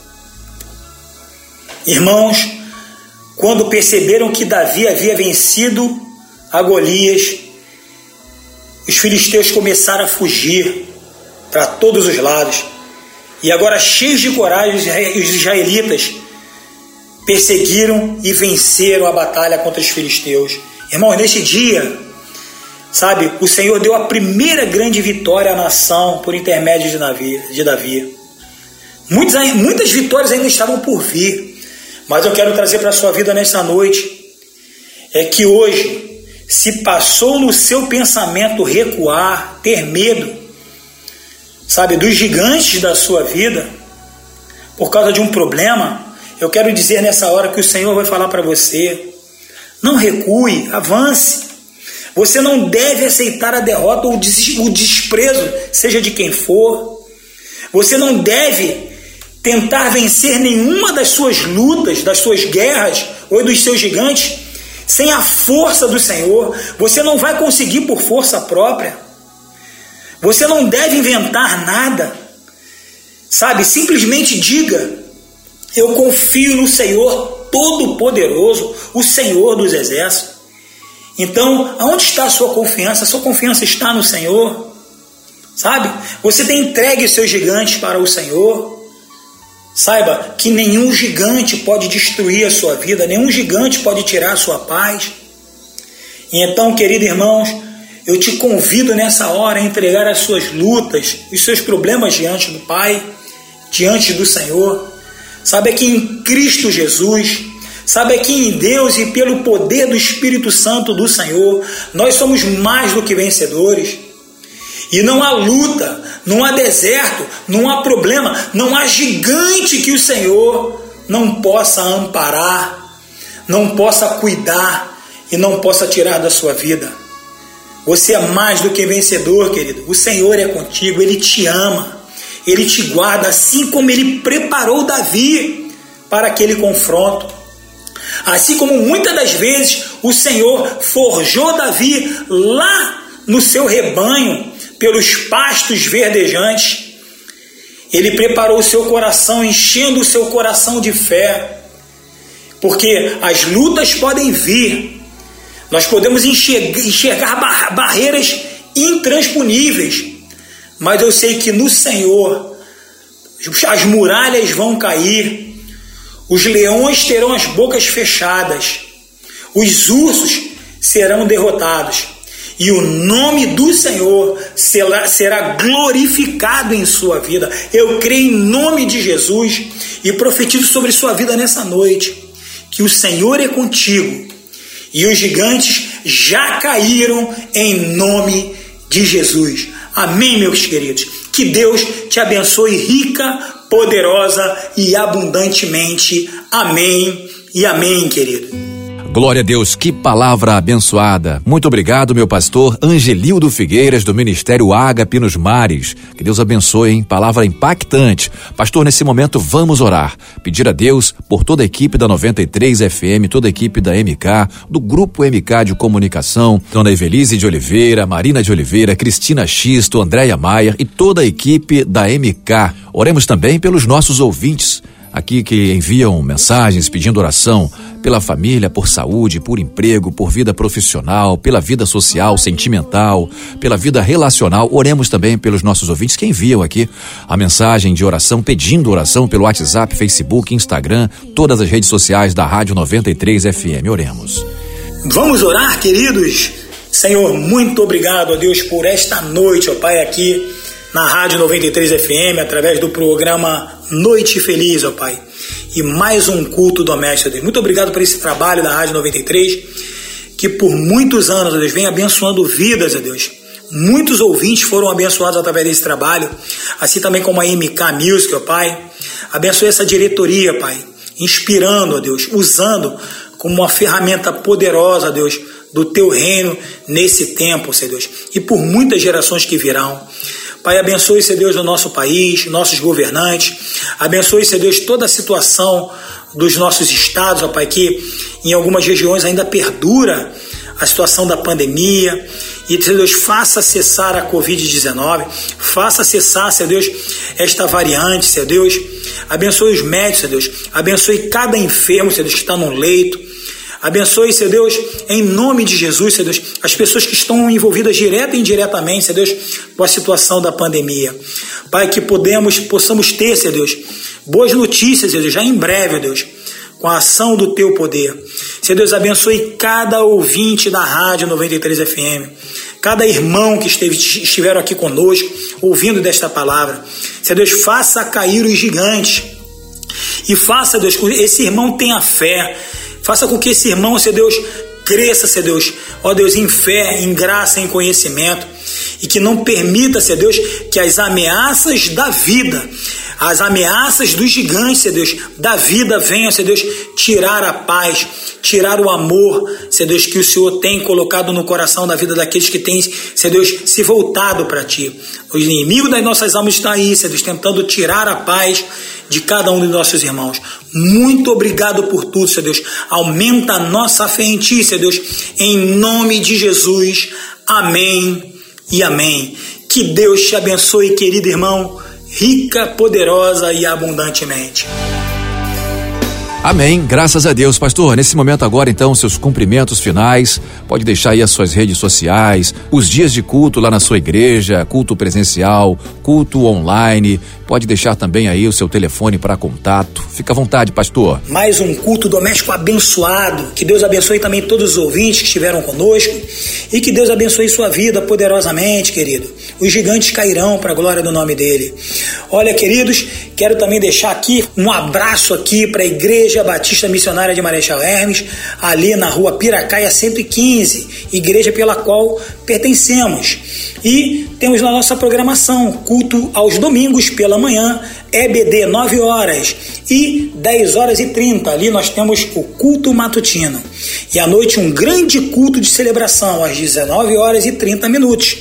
Irmãos, 1.85 2.49
quando 3.35 3.65
perceberam 3.65 4.31
que 4.31 4.45
Davi 4.45 4.87
havia 4.87 5.15
vencido 5.15 6.01
a 6.51 6.61
Golias, 6.61 7.35
os 8.87 8.97
filisteus 8.97 9.51
começaram 9.51 10.05
a 10.05 10.07
fugir 10.07 10.87
para 11.51 11.65
todos 11.65 12.07
os 12.07 12.17
lados. 12.17 12.63
E 13.41 13.51
agora, 13.51 13.79
cheios 13.79 14.21
de 14.21 14.31
coragem, 14.31 14.79
os 15.19 15.29
israelitas 15.29 16.13
perseguiram 17.25 18.19
e 18.23 18.31
venceram 18.33 19.07
a 19.07 19.11
batalha 19.11 19.57
contra 19.57 19.81
os 19.81 19.89
filisteus. 19.89 20.59
Irmão, 20.91 21.15
neste 21.15 21.41
dia, 21.41 22.04
sabe, 22.95 23.29
o 23.41 23.47
Senhor 23.47 23.77
deu 23.81 23.93
a 23.93 24.05
primeira 24.05 24.63
grande 24.63 25.01
vitória 25.01 25.51
à 25.51 25.55
nação 25.55 26.19
por 26.19 26.33
intermédio 26.33 26.89
de 26.89 26.97
Davi. 26.97 27.41
De 27.51 27.61
Davi. 27.61 28.15
Muitas, 29.09 29.53
muitas 29.53 29.91
vitórias 29.91 30.31
ainda 30.31 30.47
estavam 30.47 30.79
por 30.79 31.01
vir, 31.01 31.61
mas 32.07 32.25
eu 32.25 32.31
quero 32.31 32.53
trazer 32.53 32.79
para 32.79 32.89
a 32.89 32.93
sua 32.93 33.11
vida 33.11 33.33
nessa 33.33 33.61
noite 33.61 34.23
é 35.13 35.25
que 35.25 35.45
hoje, 35.45 36.25
se 36.47 36.83
passou 36.83 37.37
no 37.37 37.51
seu 37.51 37.87
pensamento 37.87 38.63
recuar, 38.63 39.59
ter 39.61 39.85
medo, 39.85 40.33
sabe, 41.67 41.97
dos 41.97 42.15
gigantes 42.15 42.79
da 42.79 42.95
sua 42.95 43.23
vida, 43.23 43.69
por 44.77 44.89
causa 44.89 45.11
de 45.11 45.19
um 45.19 45.27
problema, 45.27 46.15
eu 46.39 46.49
quero 46.49 46.71
dizer 46.71 47.01
nessa 47.01 47.27
hora 47.27 47.49
que 47.49 47.59
o 47.59 47.63
Senhor 47.63 47.93
vai 47.93 48.05
falar 48.05 48.29
para 48.29 48.41
você: 48.41 49.13
não 49.81 49.97
recue, 49.97 50.69
avance. 50.71 51.44
Você 52.15 52.39
não 52.39 52.69
deve 52.69 53.05
aceitar 53.05 53.53
a 53.53 53.59
derrota 53.59 54.07
ou 54.07 54.15
o 54.15 54.69
desprezo, 54.69 55.53
seja 55.73 56.01
de 56.01 56.11
quem 56.11 56.31
for. 56.31 57.05
Você 57.73 57.97
não 57.97 58.19
deve 58.19 58.89
tentar 59.43 59.89
vencer 59.89 60.39
nenhuma 60.39 60.93
das 60.93 61.09
suas 61.09 61.41
lutas, 61.43 62.01
das 62.01 62.19
suas 62.19 62.45
guerras 62.45 63.05
ou 63.29 63.43
dos 63.43 63.61
seus 63.61 63.79
gigantes 63.79 64.45
sem 64.87 65.11
a 65.11 65.21
força 65.21 65.87
do 65.87 65.99
Senhor. 65.99 66.55
Você 66.77 67.01
não 67.03 67.17
vai 67.17 67.37
conseguir 67.37 67.81
por 67.81 68.01
força 68.01 68.41
própria. 68.41 68.97
Você 70.21 70.47
não 70.47 70.67
deve 70.67 70.97
inventar 70.97 71.65
nada. 71.65 72.15
Sabe, 73.29 73.65
simplesmente 73.65 74.39
diga: 74.39 75.03
Eu 75.75 75.93
confio 75.93 76.55
no 76.55 76.67
Senhor 76.67 77.47
Todo-Poderoso, 77.51 78.75
o 78.93 79.03
Senhor 79.03 79.55
dos 79.55 79.73
Exércitos. 79.73 80.34
Então, 81.17 81.75
aonde 81.79 82.03
está 82.03 82.25
a 82.25 82.29
sua 82.29 82.53
confiança? 82.53 83.03
A 83.03 83.07
sua 83.07 83.21
confiança 83.21 83.63
está 83.63 83.93
no 83.93 84.03
Senhor. 84.03 84.73
Sabe? 85.55 85.89
Você 86.21 86.43
tem 86.43 86.59
entregue 86.59 87.05
os 87.05 87.11
seus 87.11 87.29
gigantes 87.29 87.77
para 87.77 87.97
o 87.97 88.05
Senhor. 88.05 88.83
Saiba 89.73 90.35
que 90.37 90.49
nenhum 90.49 90.93
gigante 90.93 91.57
pode 91.57 91.87
destruir 91.87 92.45
a 92.45 92.51
sua 92.51 92.75
vida, 92.75 93.05
nenhum 93.05 93.29
gigante 93.29 93.79
pode 93.79 94.03
tirar 94.03 94.33
a 94.33 94.37
sua 94.37 94.59
paz. 94.59 95.11
E 96.31 96.41
então, 96.41 96.75
queridos 96.75 97.07
irmãos, 97.07 97.49
eu 98.05 98.19
te 98.19 98.33
convido 98.33 98.93
nessa 98.93 99.29
hora 99.29 99.59
a 99.59 99.63
entregar 99.63 100.07
as 100.07 100.19
suas 100.19 100.53
lutas, 100.53 101.17
os 101.31 101.43
seus 101.43 101.59
problemas 101.59 102.13
diante 102.13 102.51
do 102.51 102.59
Pai, 102.59 103.01
diante 103.71 104.13
do 104.13 104.25
Senhor. 104.25 104.93
Sabe 105.43 105.73
que 105.73 105.85
em 105.85 106.23
Cristo 106.23 106.71
Jesus 106.71 107.45
Sabe 107.85 108.17
que 108.19 108.47
em 108.47 108.51
Deus 108.51 108.97
e 108.97 109.07
pelo 109.07 109.43
poder 109.43 109.87
do 109.87 109.95
Espírito 109.95 110.51
Santo 110.51 110.93
do 110.93 111.07
Senhor, 111.07 111.63
nós 111.93 112.15
somos 112.15 112.43
mais 112.43 112.93
do 112.93 113.03
que 113.03 113.13
vencedores. 113.13 113.97
E 114.91 115.01
não 115.01 115.23
há 115.23 115.31
luta, 115.31 116.03
não 116.25 116.43
há 116.43 116.51
deserto, 116.51 117.25
não 117.47 117.69
há 117.69 117.81
problema, 117.81 118.35
não 118.53 118.75
há 118.75 118.85
gigante 118.85 119.81
que 119.81 119.91
o 119.91 119.99
Senhor 119.99 120.83
não 121.07 121.41
possa 121.41 121.81
amparar, 121.81 122.99
não 123.47 123.75
possa 123.75 124.07
cuidar 124.15 124.99
e 125.31 125.37
não 125.37 125.59
possa 125.59 125.87
tirar 125.87 126.19
da 126.19 126.29
sua 126.29 126.53
vida. 126.53 126.91
Você 127.85 128.13
é 128.13 128.19
mais 128.19 128.61
do 128.61 128.71
que 128.71 128.85
vencedor, 128.85 129.51
querido. 129.51 129.83
O 129.87 129.93
Senhor 129.93 130.39
é 130.39 130.47
contigo, 130.47 131.01
Ele 131.01 131.17
te 131.17 131.45
ama, 131.45 131.99
Ele 132.45 132.65
te 132.65 132.81
guarda, 132.83 133.27
assim 133.27 133.69
como 133.69 133.91
Ele 133.91 134.19
preparou 134.21 134.85
Davi 134.85 135.71
para 136.09 136.27
aquele 136.27 136.55
confronto. 136.55 137.34
Assim 138.25 138.57
como 138.57 138.77
muitas 138.79 139.15
das 139.15 139.31
vezes 139.31 139.85
o 140.01 140.13
Senhor 140.13 140.81
forjou 140.81 141.57
Davi 141.57 142.25
lá 142.29 143.03
no 143.27 143.41
seu 143.41 143.65
rebanho, 143.65 144.53
pelos 144.77 145.15
pastos 145.29 145.85
verdejantes, 145.85 146.85
ele 147.91 148.11
preparou 148.11 148.59
o 148.59 148.63
seu 148.63 148.85
coração, 148.85 149.43
enchendo 149.43 150.01
o 150.01 150.05
seu 150.05 150.25
coração 150.27 150.81
de 150.81 150.91
fé, 150.91 151.61
porque 152.61 153.17
as 153.21 153.45
lutas 153.45 153.93
podem 153.93 154.31
vir, 154.31 155.01
nós 155.71 155.85
podemos 155.85 156.23
enxergar, 156.25 157.71
barreiras 157.73 158.35
intransponíveis, 158.75 160.05
mas 160.77 161.01
eu 161.01 161.11
sei 161.11 161.35
que 161.35 161.51
no 161.51 161.69
Senhor 161.69 162.55
as 163.67 163.85
muralhas 163.85 164.51
vão 164.51 164.77
cair, 164.77 165.54
os 166.29 166.45
leões 166.45 167.05
terão 167.05 167.33
as 167.33 167.45
bocas 167.45 167.85
fechadas, 167.85 168.79
os 169.53 169.89
ursos 169.89 170.41
serão 170.81 171.25
derrotados, 171.25 172.07
e 172.57 172.71
o 172.71 172.81
nome 172.81 173.47
do 173.47 173.73
Senhor 173.73 174.39
será, 174.55 175.57
glorificado 175.61 176.73
em 176.73 176.85
sua 176.85 177.19
vida. 177.19 177.51
Eu 177.73 177.99
creio 177.99 178.31
em 178.31 178.37
nome 178.37 178.85
de 178.85 179.01
Jesus 179.01 179.63
e 180.03 180.13
profetizo 180.13 180.65
sobre 180.65 180.91
sua 180.91 181.13
vida 181.13 181.35
nessa 181.35 181.65
noite 181.65 182.23
que 182.71 182.81
o 182.81 182.89
Senhor 182.89 183.39
é 183.39 183.47
contigo 183.47 184.33
e 184.93 185.05
os 185.05 185.17
gigantes 185.17 185.87
já 186.05 186.57
caíram 186.59 187.33
em 187.53 187.95
nome 187.95 188.55
de 188.89 189.05
Jesus. 189.05 189.67
Amém, 189.93 190.39
meus 190.39 190.65
queridos. 190.65 191.05
Que 191.31 191.45
Deus 191.45 191.85
te 192.09 192.19
abençoe 192.19 192.77
rica, 192.77 193.54
poderosa 193.75 194.57
e 194.77 194.95
abundantemente. 194.95 196.29
Amém 196.49 197.29
e 197.53 197.65
amém, 197.65 198.07
querido. 198.07 198.74
Glória 199.15 199.39
a 199.39 199.43
Deus, 199.45 199.75
que 199.75 199.93
palavra 199.93 200.57
abençoada. 200.57 201.41
Muito 201.45 201.69
obrigado, 201.69 202.13
meu 202.13 202.27
pastor 202.27 202.77
Angelildo 202.81 203.49
Figueiras, 203.49 204.03
do 204.03 204.13
Ministério 204.13 204.73
Ágape 204.73 205.21
nos 205.21 205.37
Mares. 205.37 205.95
Que 206.17 206.21
Deus 206.21 206.37
abençoe, 206.37 206.91
hein? 206.91 207.01
Palavra 207.01 207.45
impactante. 207.45 208.29
Pastor, 208.57 208.83
nesse 208.83 209.05
momento 209.05 209.39
vamos 209.39 209.79
orar. 209.79 210.17
Pedir 210.43 210.67
a 210.67 210.73
Deus 210.73 211.15
por 211.29 211.45
toda 211.45 211.63
a 211.63 211.65
equipe 211.65 211.97
da 211.97 212.09
93 212.09 212.79
FM, 212.79 213.29
toda 213.29 213.47
a 213.47 213.49
equipe 213.49 213.79
da 213.79 213.93
MK, 213.93 214.53
do 214.69 214.81
Grupo 214.81 215.23
MK 215.23 215.63
de 215.67 215.75
Comunicação, 215.75 216.61
Dona 216.73 216.91
Evelise 216.91 217.37
de 217.37 217.47
Oliveira, 217.47 218.05
Marina 218.05 218.43
de 218.43 218.51
Oliveira, 218.51 218.97
Cristina 218.97 219.47
Xisto, 219.47 220.01
Andréia 220.01 220.35
Maier 220.35 220.75
e 220.77 220.83
toda 220.83 221.21
a 221.21 221.25
equipe 221.25 221.85
da 221.85 222.03
MK. 222.09 222.75
Oremos 222.91 223.25
também 223.25 223.61
pelos 223.61 223.87
nossos 223.87 224.19
ouvintes 224.19 224.83
aqui 225.15 225.41
que 225.41 225.71
enviam 225.71 226.21
mensagens 226.21 226.89
pedindo 226.89 227.17
oração 227.21 227.71
pela 228.03 228.19
família, 228.19 228.69
por 228.69 228.85
saúde, 228.85 229.39
por 229.39 229.59
emprego, 229.59 230.11
por 230.11 230.29
vida 230.29 230.53
profissional, 230.53 231.37
pela 231.37 231.61
vida 231.61 231.85
social, 231.85 232.37
sentimental, 232.37 233.29
pela 233.61 233.77
vida 233.77 234.01
relacional. 234.01 234.67
Oremos 234.69 235.07
também 235.07 235.37
pelos 235.37 235.63
nossos 235.63 235.87
ouvintes 235.87 236.17
que 236.17 236.25
enviam 236.25 236.61
aqui 236.61 236.89
a 237.29 237.37
mensagem 237.37 237.93
de 237.93 238.03
oração, 238.03 238.43
pedindo 238.43 238.91
oração 238.91 239.25
pelo 239.25 239.45
WhatsApp, 239.45 239.95
Facebook, 239.95 240.53
Instagram, 240.53 241.07
todas 241.33 241.61
as 241.61 241.69
redes 241.69 241.87
sociais 241.87 242.33
da 242.33 242.45
Rádio 242.45 242.75
93 242.75 243.43
FM. 243.43 243.89
Oremos. 243.89 244.45
Vamos 245.05 245.41
orar, 245.41 245.79
queridos. 245.79 246.51
Senhor, 246.91 247.33
muito 247.37 247.81
obrigado 247.81 248.33
a 248.33 248.35
Deus 248.35 248.61
por 248.63 248.85
esta 248.85 249.21
noite, 249.21 249.69
ó 249.69 249.75
Pai, 249.75 250.01
aqui 250.01 250.45
na 250.95 251.05
Rádio 251.05 251.39
93 251.39 252.01
FM, 252.01 252.39
através 252.41 252.79
do 252.79 252.87
programa 252.87 253.81
Noite 253.91 254.39
Feliz, 254.39 254.81
ó 254.85 254.91
Pai. 254.91 255.19
E 255.75 255.83
mais 255.83 256.29
um 256.29 256.45
culto 256.45 256.85
doméstico, 256.85 257.31
Deus. 257.31 257.43
Muito 257.43 257.59
obrigado 257.59 257.91
por 257.91 258.01
esse 258.01 258.19
trabalho 258.19 258.63
da 258.63 258.73
Rádio 258.73 258.93
93, 258.93 259.59
que 260.37 260.47
por 260.47 260.71
muitos 260.73 261.29
anos, 261.29 261.53
Deus, 261.53 261.73
vem 261.73 261.85
abençoando 261.85 262.45
vidas, 262.45 262.95
ó 262.95 262.99
Deus. 262.99 263.29
Muitos 263.69 264.21
ouvintes 264.21 264.63
foram 264.63 264.89
abençoados 264.89 265.37
através 265.37 265.67
desse 265.67 265.83
trabalho, 265.83 266.29
assim 266.79 267.01
também 267.01 267.21
como 267.21 267.41
a 267.41 267.43
MK 267.43 267.91
Music, 267.99 268.33
ó 268.33 268.39
Pai. 268.39 268.81
Abençoe 269.33 269.67
essa 269.67 269.85
diretoria, 269.85 270.57
Pai, 270.59 270.77
inspirando, 271.19 271.97
ó 271.97 271.99
Deus, 271.99 272.29
usando 272.31 272.97
como 273.37 273.55
uma 273.55 273.67
ferramenta 273.67 274.31
poderosa, 274.31 275.11
Deus, 275.11 275.37
do 275.73 275.83
teu 275.83 276.07
reino 276.07 276.57
nesse 276.87 277.35
tempo, 277.35 277.73
Senhor 277.73 277.91
Deus, 277.91 278.07
e 278.33 278.39
por 278.39 278.59
muitas 278.59 279.01
gerações 279.01 279.43
que 279.43 279.57
virão. 279.57 280.01
Pai, 280.65 280.79
abençoe, 280.79 281.21
Senhor 281.21 281.37
Deus, 281.37 281.55
o 281.57 281.63
nosso 281.63 281.91
país, 281.91 282.47
nossos 282.47 282.79
governantes. 282.79 283.53
Abençoe, 283.99 284.43
Senhor 284.43 284.61
Deus, 284.61 284.79
toda 284.79 285.05
a 285.05 285.07
situação 285.07 285.91
dos 286.33 286.57
nossos 286.57 286.89
estados, 286.89 287.43
ó 287.43 287.49
Pai, 287.49 287.67
que 287.67 288.03
em 288.43 288.51
algumas 288.51 288.83
regiões 288.83 289.23
ainda 289.23 289.45
perdura 289.45 290.33
a 290.79 290.85
situação 290.87 291.27
da 291.27 291.37
pandemia. 291.37 292.27
E, 292.67 292.81
Senhor 292.81 292.97
Deus, 292.97 293.11
faça 293.11 293.61
cessar 293.61 294.15
a 294.15 294.31
Covid-19, 294.31 295.27
faça 295.59 296.03
cessar, 296.03 296.51
Senhor 296.51 296.67
Deus, 296.67 296.89
esta 297.37 297.67
variante, 297.67 298.25
Senhor 298.25 298.47
Deus. 298.47 298.73
Abençoe 299.29 299.71
os 299.71 299.83
médicos, 299.83 300.21
Senhor 300.21 300.31
Deus. 300.31 300.49
Abençoe 300.73 301.29
cada 301.29 301.55
enfermo, 301.59 302.09
Senhor 302.09 302.23
Deus, 302.23 302.33
que 302.33 302.41
está 302.41 302.57
no 302.57 302.73
leito. 302.73 303.19
Abençoe, 303.85 304.33
Senhor 304.33 304.49
Deus, 304.49 304.73
em 305.07 305.21
nome 305.21 305.63
de 305.63 305.77
Jesus, 305.77 306.15
Senhor 306.15 306.25
Deus, 306.25 306.41
as 306.63 306.73
pessoas 306.73 307.05
que 307.05 307.13
estão 307.13 307.51
envolvidas 307.51 307.95
direta 307.95 308.35
e 308.35 308.39
indiretamente, 308.39 309.05
Senhor 309.05 309.23
Deus, 309.23 309.59
com 309.77 309.83
a 309.83 309.87
situação 309.87 310.41
da 310.41 310.51
pandemia. 310.51 311.15
Pai, 311.69 311.87
que 311.87 312.01
podemos, 312.01 312.57
possamos 312.57 313.11
ter, 313.11 313.35
Senhor 313.35 313.53
Deus, 313.53 313.77
boas 314.25 314.51
notícias, 314.53 315.11
Senhor 315.11 315.21
Deus, 315.21 315.35
já 315.35 315.43
em 315.43 315.53
breve, 315.53 315.99
Deus, 315.99 316.25
com 316.79 316.87
a 316.87 316.97
ação 316.97 317.37
do 317.37 317.53
teu 317.53 317.75
poder. 317.75 318.11
Senhor 318.59 318.75
Deus, 318.75 318.91
abençoe 318.91 319.53
cada 319.55 320.03
ouvinte 320.03 320.71
da 320.71 320.83
Rádio 320.83 321.27
93 321.27 321.87
FM, 321.87 322.29
cada 322.81 323.05
irmão 323.05 323.59
que 323.59 323.67
esteve, 323.67 323.95
estiveram 323.95 324.61
aqui 324.61 324.73
conosco, 324.73 325.31
ouvindo 325.61 326.01
desta 326.01 326.27
palavra. 326.27 326.83
Senhor 327.21 327.37
Deus, 327.37 327.51
faça 327.61 328.03
cair 328.05 328.43
os 328.43 328.57
gigantes 328.57 329.21
e 330.27 330.35
faça, 330.35 330.79
Deus, 330.79 330.95
que 330.95 331.05
esse 331.05 331.43
irmão 331.43 331.77
tenha 331.77 332.01
fé, 332.01 332.57
faça 333.05 333.27
com 333.27 333.37
que 333.37 333.49
esse 333.49 333.69
irmão, 333.69 333.99
Senhor 333.99 334.15
Deus, 334.15 334.35
cresça, 334.83 335.27
Senhor 335.27 335.45
Deus, 335.45 335.71
ó 336.01 336.15
Deus, 336.15 336.33
em 336.33 336.47
fé, 336.47 337.01
em 337.01 337.13
graça, 337.13 337.59
em 337.59 337.67
conhecimento, 337.67 338.47
e 339.01 339.07
que 339.07 339.19
não 339.19 339.43
permita, 339.43 339.99
Senhor 339.99 340.17
Deus, 340.17 340.37
que 340.71 340.79
as 340.79 340.99
ameaças 340.99 341.89
da 341.89 342.09
vida, 342.09 342.69
as 343.19 343.39
ameaças 343.41 344.13
dos 344.13 344.29
gigantes, 344.29 344.79
Senhor 344.79 344.95
Deus, 344.95 345.15
da 345.37 345.55
vida 345.55 345.99
venham, 345.99 346.31
Senhor 346.31 346.47
Deus, 346.47 346.63
tirar 346.95 347.43
a 347.43 347.53
paz, 347.53 348.07
tirar 348.41 348.79
o 348.79 348.89
amor, 348.89 349.49
Senhor 349.69 349.89
Deus, 349.89 350.05
que 350.05 350.19
o 350.19 350.23
Senhor 350.23 350.59
tem 350.59 350.81
colocado 350.81 351.31
no 351.31 351.43
coração 351.43 351.87
da 351.87 351.95
vida 351.95 352.15
daqueles 352.15 352.49
que 352.49 352.59
têm, 352.59 352.81
Senhor 352.81 353.33
Deus, 353.33 353.53
se 353.65 353.83
voltado 353.83 354.45
para 354.45 354.63
Ti. 354.63 354.99
O 355.33 355.37
inimigo 355.37 355.89
das 355.89 356.03
nossas 356.03 356.35
almas 356.35 356.55
está 356.55 356.71
aí, 356.71 356.95
Senhor 356.95 357.09
Deus, 357.09 357.21
tentando 357.21 357.63
tirar 357.63 358.07
a 358.07 358.15
paz 358.17 358.63
de 359.09 359.21
cada 359.21 359.51
um 359.51 359.61
de 359.61 359.67
nossos 359.67 360.03
irmãos. 360.03 360.41
Muito 360.73 361.31
obrigado 361.31 361.83
por 361.83 362.05
tudo, 362.05 362.27
Senhor 362.27 362.43
Deus. 362.43 362.61
Aumenta 362.89 363.53
a 363.53 363.59
nossa 363.59 364.07
fé 364.07 364.23
em 364.23 364.37
Ti, 364.37 364.63
Senhor 364.63 364.81
Deus, 364.81 364.99
em 365.37 365.75
nome 365.75 366.19
de 366.19 366.35
Jesus. 366.35 367.09
Amém 367.45 368.34
e 368.71 368.83
amém. 368.83 369.37
Que 369.69 369.83
Deus 369.83 370.21
te 370.27 370.35
abençoe, 370.35 370.95
querido 370.95 371.27
irmão, 371.27 371.81
rica, 372.09 372.67
poderosa 372.67 373.51
e 373.51 373.65
abundantemente. 373.65 374.65
Amém. 376.45 376.85
Graças 376.85 377.25
a 377.25 377.33
Deus, 377.33 377.57
pastor. 377.57 377.97
Nesse 377.97 378.15
momento 378.15 378.45
agora, 378.45 378.69
então, 378.69 378.93
seus 378.93 379.17
cumprimentos 379.17 379.79
finais. 379.79 380.39
Pode 380.67 380.85
deixar 380.85 381.09
aí 381.09 381.23
as 381.23 381.31
suas 381.31 381.55
redes 381.55 381.75
sociais, 381.75 382.53
os 382.69 382.87
dias 382.87 383.11
de 383.11 383.23
culto 383.23 383.59
lá 383.59 383.71
na 383.71 383.79
sua 383.79 383.97
igreja, 383.97 384.63
culto 384.63 384.95
presencial, 384.95 385.75
culto 386.03 386.45
online. 386.45 387.19
Pode 387.47 387.65
deixar 387.65 387.95
também 387.95 388.27
aí 388.27 388.47
o 388.47 388.51
seu 388.51 388.69
telefone 388.69 389.17
para 389.17 389.35
contato. 389.35 390.03
Fica 390.07 390.33
à 390.33 390.35
vontade, 390.35 390.71
pastor. 390.71 391.19
Mais 391.29 391.59
um 391.59 391.73
culto 391.73 392.07
doméstico 392.07 392.51
abençoado. 392.51 393.51
Que 393.55 393.65
Deus 393.65 393.83
abençoe 393.83 394.19
também 394.19 394.43
todos 394.43 394.73
os 394.73 394.77
ouvintes 394.77 395.21
que 395.21 395.27
estiveram 395.27 395.63
conosco 395.63 396.13
e 396.71 396.79
que 396.79 396.91
Deus 396.91 397.09
abençoe 397.09 397.49
sua 397.49 397.69
vida 397.69 398.03
poderosamente, 398.03 398.91
querido. 398.91 399.27
Os 399.59 399.71
gigantes 399.71 400.11
cairão 400.11 400.59
para 400.59 400.73
a 400.73 400.75
glória 400.75 401.01
do 401.01 401.11
nome 401.11 401.33
dele. 401.33 401.73
Olha, 402.29 402.53
queridos, 402.53 403.07
quero 403.35 403.57
também 403.57 403.79
deixar 403.79 404.11
aqui 404.11 404.43
um 404.55 404.71
abraço 404.71 405.33
aqui 405.33 405.67
para 405.67 405.83
a 405.83 405.85
Igreja 405.85 406.43
Batista 406.43 406.87
Missionária 406.87 407.35
de 407.35 407.41
Marechal 407.41 407.81
Hermes, 407.81 408.23
ali 408.61 408.95
na 408.95 409.09
rua 409.09 409.33
Piracaia 409.33 409.91
115, 409.91 411.07
igreja 411.11 411.51
pela 411.51 411.75
qual 411.75 412.19
pertencemos. 412.45 413.37
E 413.83 414.27
temos 414.39 414.61
na 414.61 414.71
nossa 414.71 414.95
programação 414.95 415.71
culto 415.71 416.31
aos 416.33 416.57
domingos 416.57 417.09
pela 417.09 417.37
manhã, 417.37 417.81
EBD 418.11 418.65
9 418.65 418.99
horas 419.01 419.55
e 419.89 420.31
10 420.35 420.75
horas 420.75 420.99
e 420.99 421.07
30. 421.07 421.51
Ali 421.51 421.69
nós 421.69 421.89
temos 421.89 422.27
o 422.35 422.43
culto 422.43 422.93
matutino. 422.93 423.61
E 424.13 424.19
à 424.19 424.25
noite 424.25 424.59
um 424.59 424.71
grande 424.71 425.19
culto 425.21 425.59
de 425.59 425.67
celebração 425.67 426.43
às 426.43 426.57
19 426.57 427.17
horas 427.17 427.45
e 427.45 427.51
30 427.51 427.89
minutos. 427.89 428.37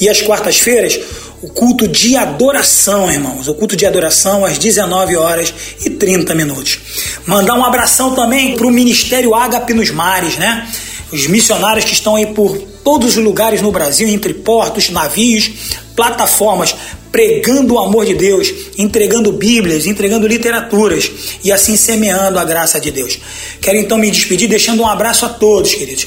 E 0.00 0.08
às 0.08 0.22
quartas-feiras 0.22 0.98
o 1.40 1.48
culto 1.48 1.86
de 1.86 2.16
adoração, 2.16 3.10
irmãos. 3.10 3.46
O 3.48 3.54
culto 3.54 3.76
de 3.76 3.86
adoração 3.86 4.44
às 4.44 4.58
19 4.58 5.16
horas 5.16 5.54
e 5.84 5.90
30 5.90 6.34
minutos. 6.34 6.78
Mandar 7.26 7.54
um 7.54 7.64
abração 7.64 8.14
também 8.14 8.56
para 8.56 8.66
o 8.66 8.70
Ministério 8.70 9.34
Ágape 9.34 9.72
nos 9.72 9.90
Mares, 9.90 10.36
né? 10.36 10.68
Os 11.12 11.26
missionários 11.26 11.84
que 11.84 11.92
estão 11.92 12.16
aí 12.16 12.26
por 12.26 12.58
todos 12.84 13.16
os 13.16 13.24
lugares 13.24 13.62
no 13.62 13.70
Brasil, 13.70 14.08
entre 14.08 14.34
portos, 14.34 14.90
navios, 14.90 15.50
plataformas, 15.94 16.74
pregando 17.10 17.74
o 17.74 17.78
amor 17.78 18.04
de 18.04 18.14
Deus, 18.14 18.52
entregando 18.76 19.32
Bíblias, 19.32 19.86
entregando 19.86 20.26
literaturas 20.26 21.10
e 21.42 21.50
assim 21.50 21.76
semeando 21.76 22.38
a 22.38 22.44
graça 22.44 22.78
de 22.80 22.90
Deus. 22.90 23.18
Quero 23.60 23.78
então 23.78 23.96
me 23.96 24.10
despedir 24.10 24.48
deixando 24.48 24.82
um 24.82 24.86
abraço 24.86 25.24
a 25.24 25.28
todos, 25.28 25.74
queridos. 25.74 26.06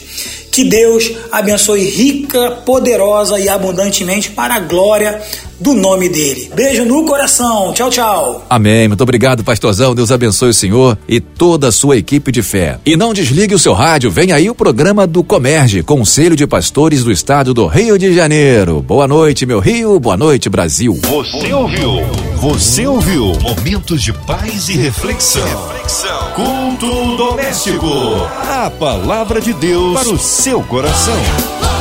Que 0.51 0.65
Deus 0.65 1.09
abençoe 1.31 1.85
rica, 1.85 2.51
poderosa 2.65 3.39
e 3.39 3.47
abundantemente 3.47 4.29
para 4.31 4.55
a 4.55 4.59
glória 4.59 5.21
do 5.61 5.73
nome 5.73 6.09
dele. 6.09 6.51
Beijo 6.53 6.83
no 6.83 7.05
coração. 7.05 7.71
Tchau, 7.73 7.89
tchau. 7.89 8.45
Amém. 8.49 8.87
Muito 8.87 9.01
obrigado, 9.01 9.43
pastorzão. 9.43 9.95
Deus 9.95 10.11
abençoe 10.11 10.49
o 10.49 10.53
senhor 10.53 10.97
e 11.07 11.21
toda 11.21 11.67
a 11.67 11.71
sua 11.71 11.97
equipe 11.97 12.31
de 12.31 12.41
fé. 12.41 12.79
E 12.85 12.97
não 12.97 13.13
desligue 13.13 13.55
o 13.55 13.59
seu 13.59 13.73
rádio. 13.73 14.11
Vem 14.11 14.31
aí 14.31 14.49
o 14.49 14.55
programa 14.55 15.05
do 15.05 15.23
Comerge, 15.23 15.83
Conselho 15.83 16.35
de 16.35 16.47
Pastores 16.47 17.03
do 17.03 17.11
Estado 17.11 17.53
do 17.53 17.67
Rio 17.67 17.97
de 17.97 18.13
Janeiro. 18.13 18.81
Boa 18.81 19.07
noite, 19.07 19.45
meu 19.45 19.59
Rio. 19.59 19.99
Boa 19.99 20.17
noite, 20.17 20.49
Brasil. 20.49 20.99
Você 21.07 21.53
ouviu? 21.53 22.01
Você 22.37 22.87
ouviu? 22.87 23.33
Momentos 23.41 24.01
de 24.01 24.11
paz 24.11 24.67
e 24.67 24.73
reflexão. 24.73 25.43
reflexão. 25.45 26.31
Culto 26.33 27.17
doméstico. 27.17 27.87
A 28.49 28.71
palavra 28.71 29.39
de 29.39 29.53
Deus 29.53 29.93
para 29.93 30.09
o 30.09 30.17
seu 30.41 30.63
coração. 30.63 31.80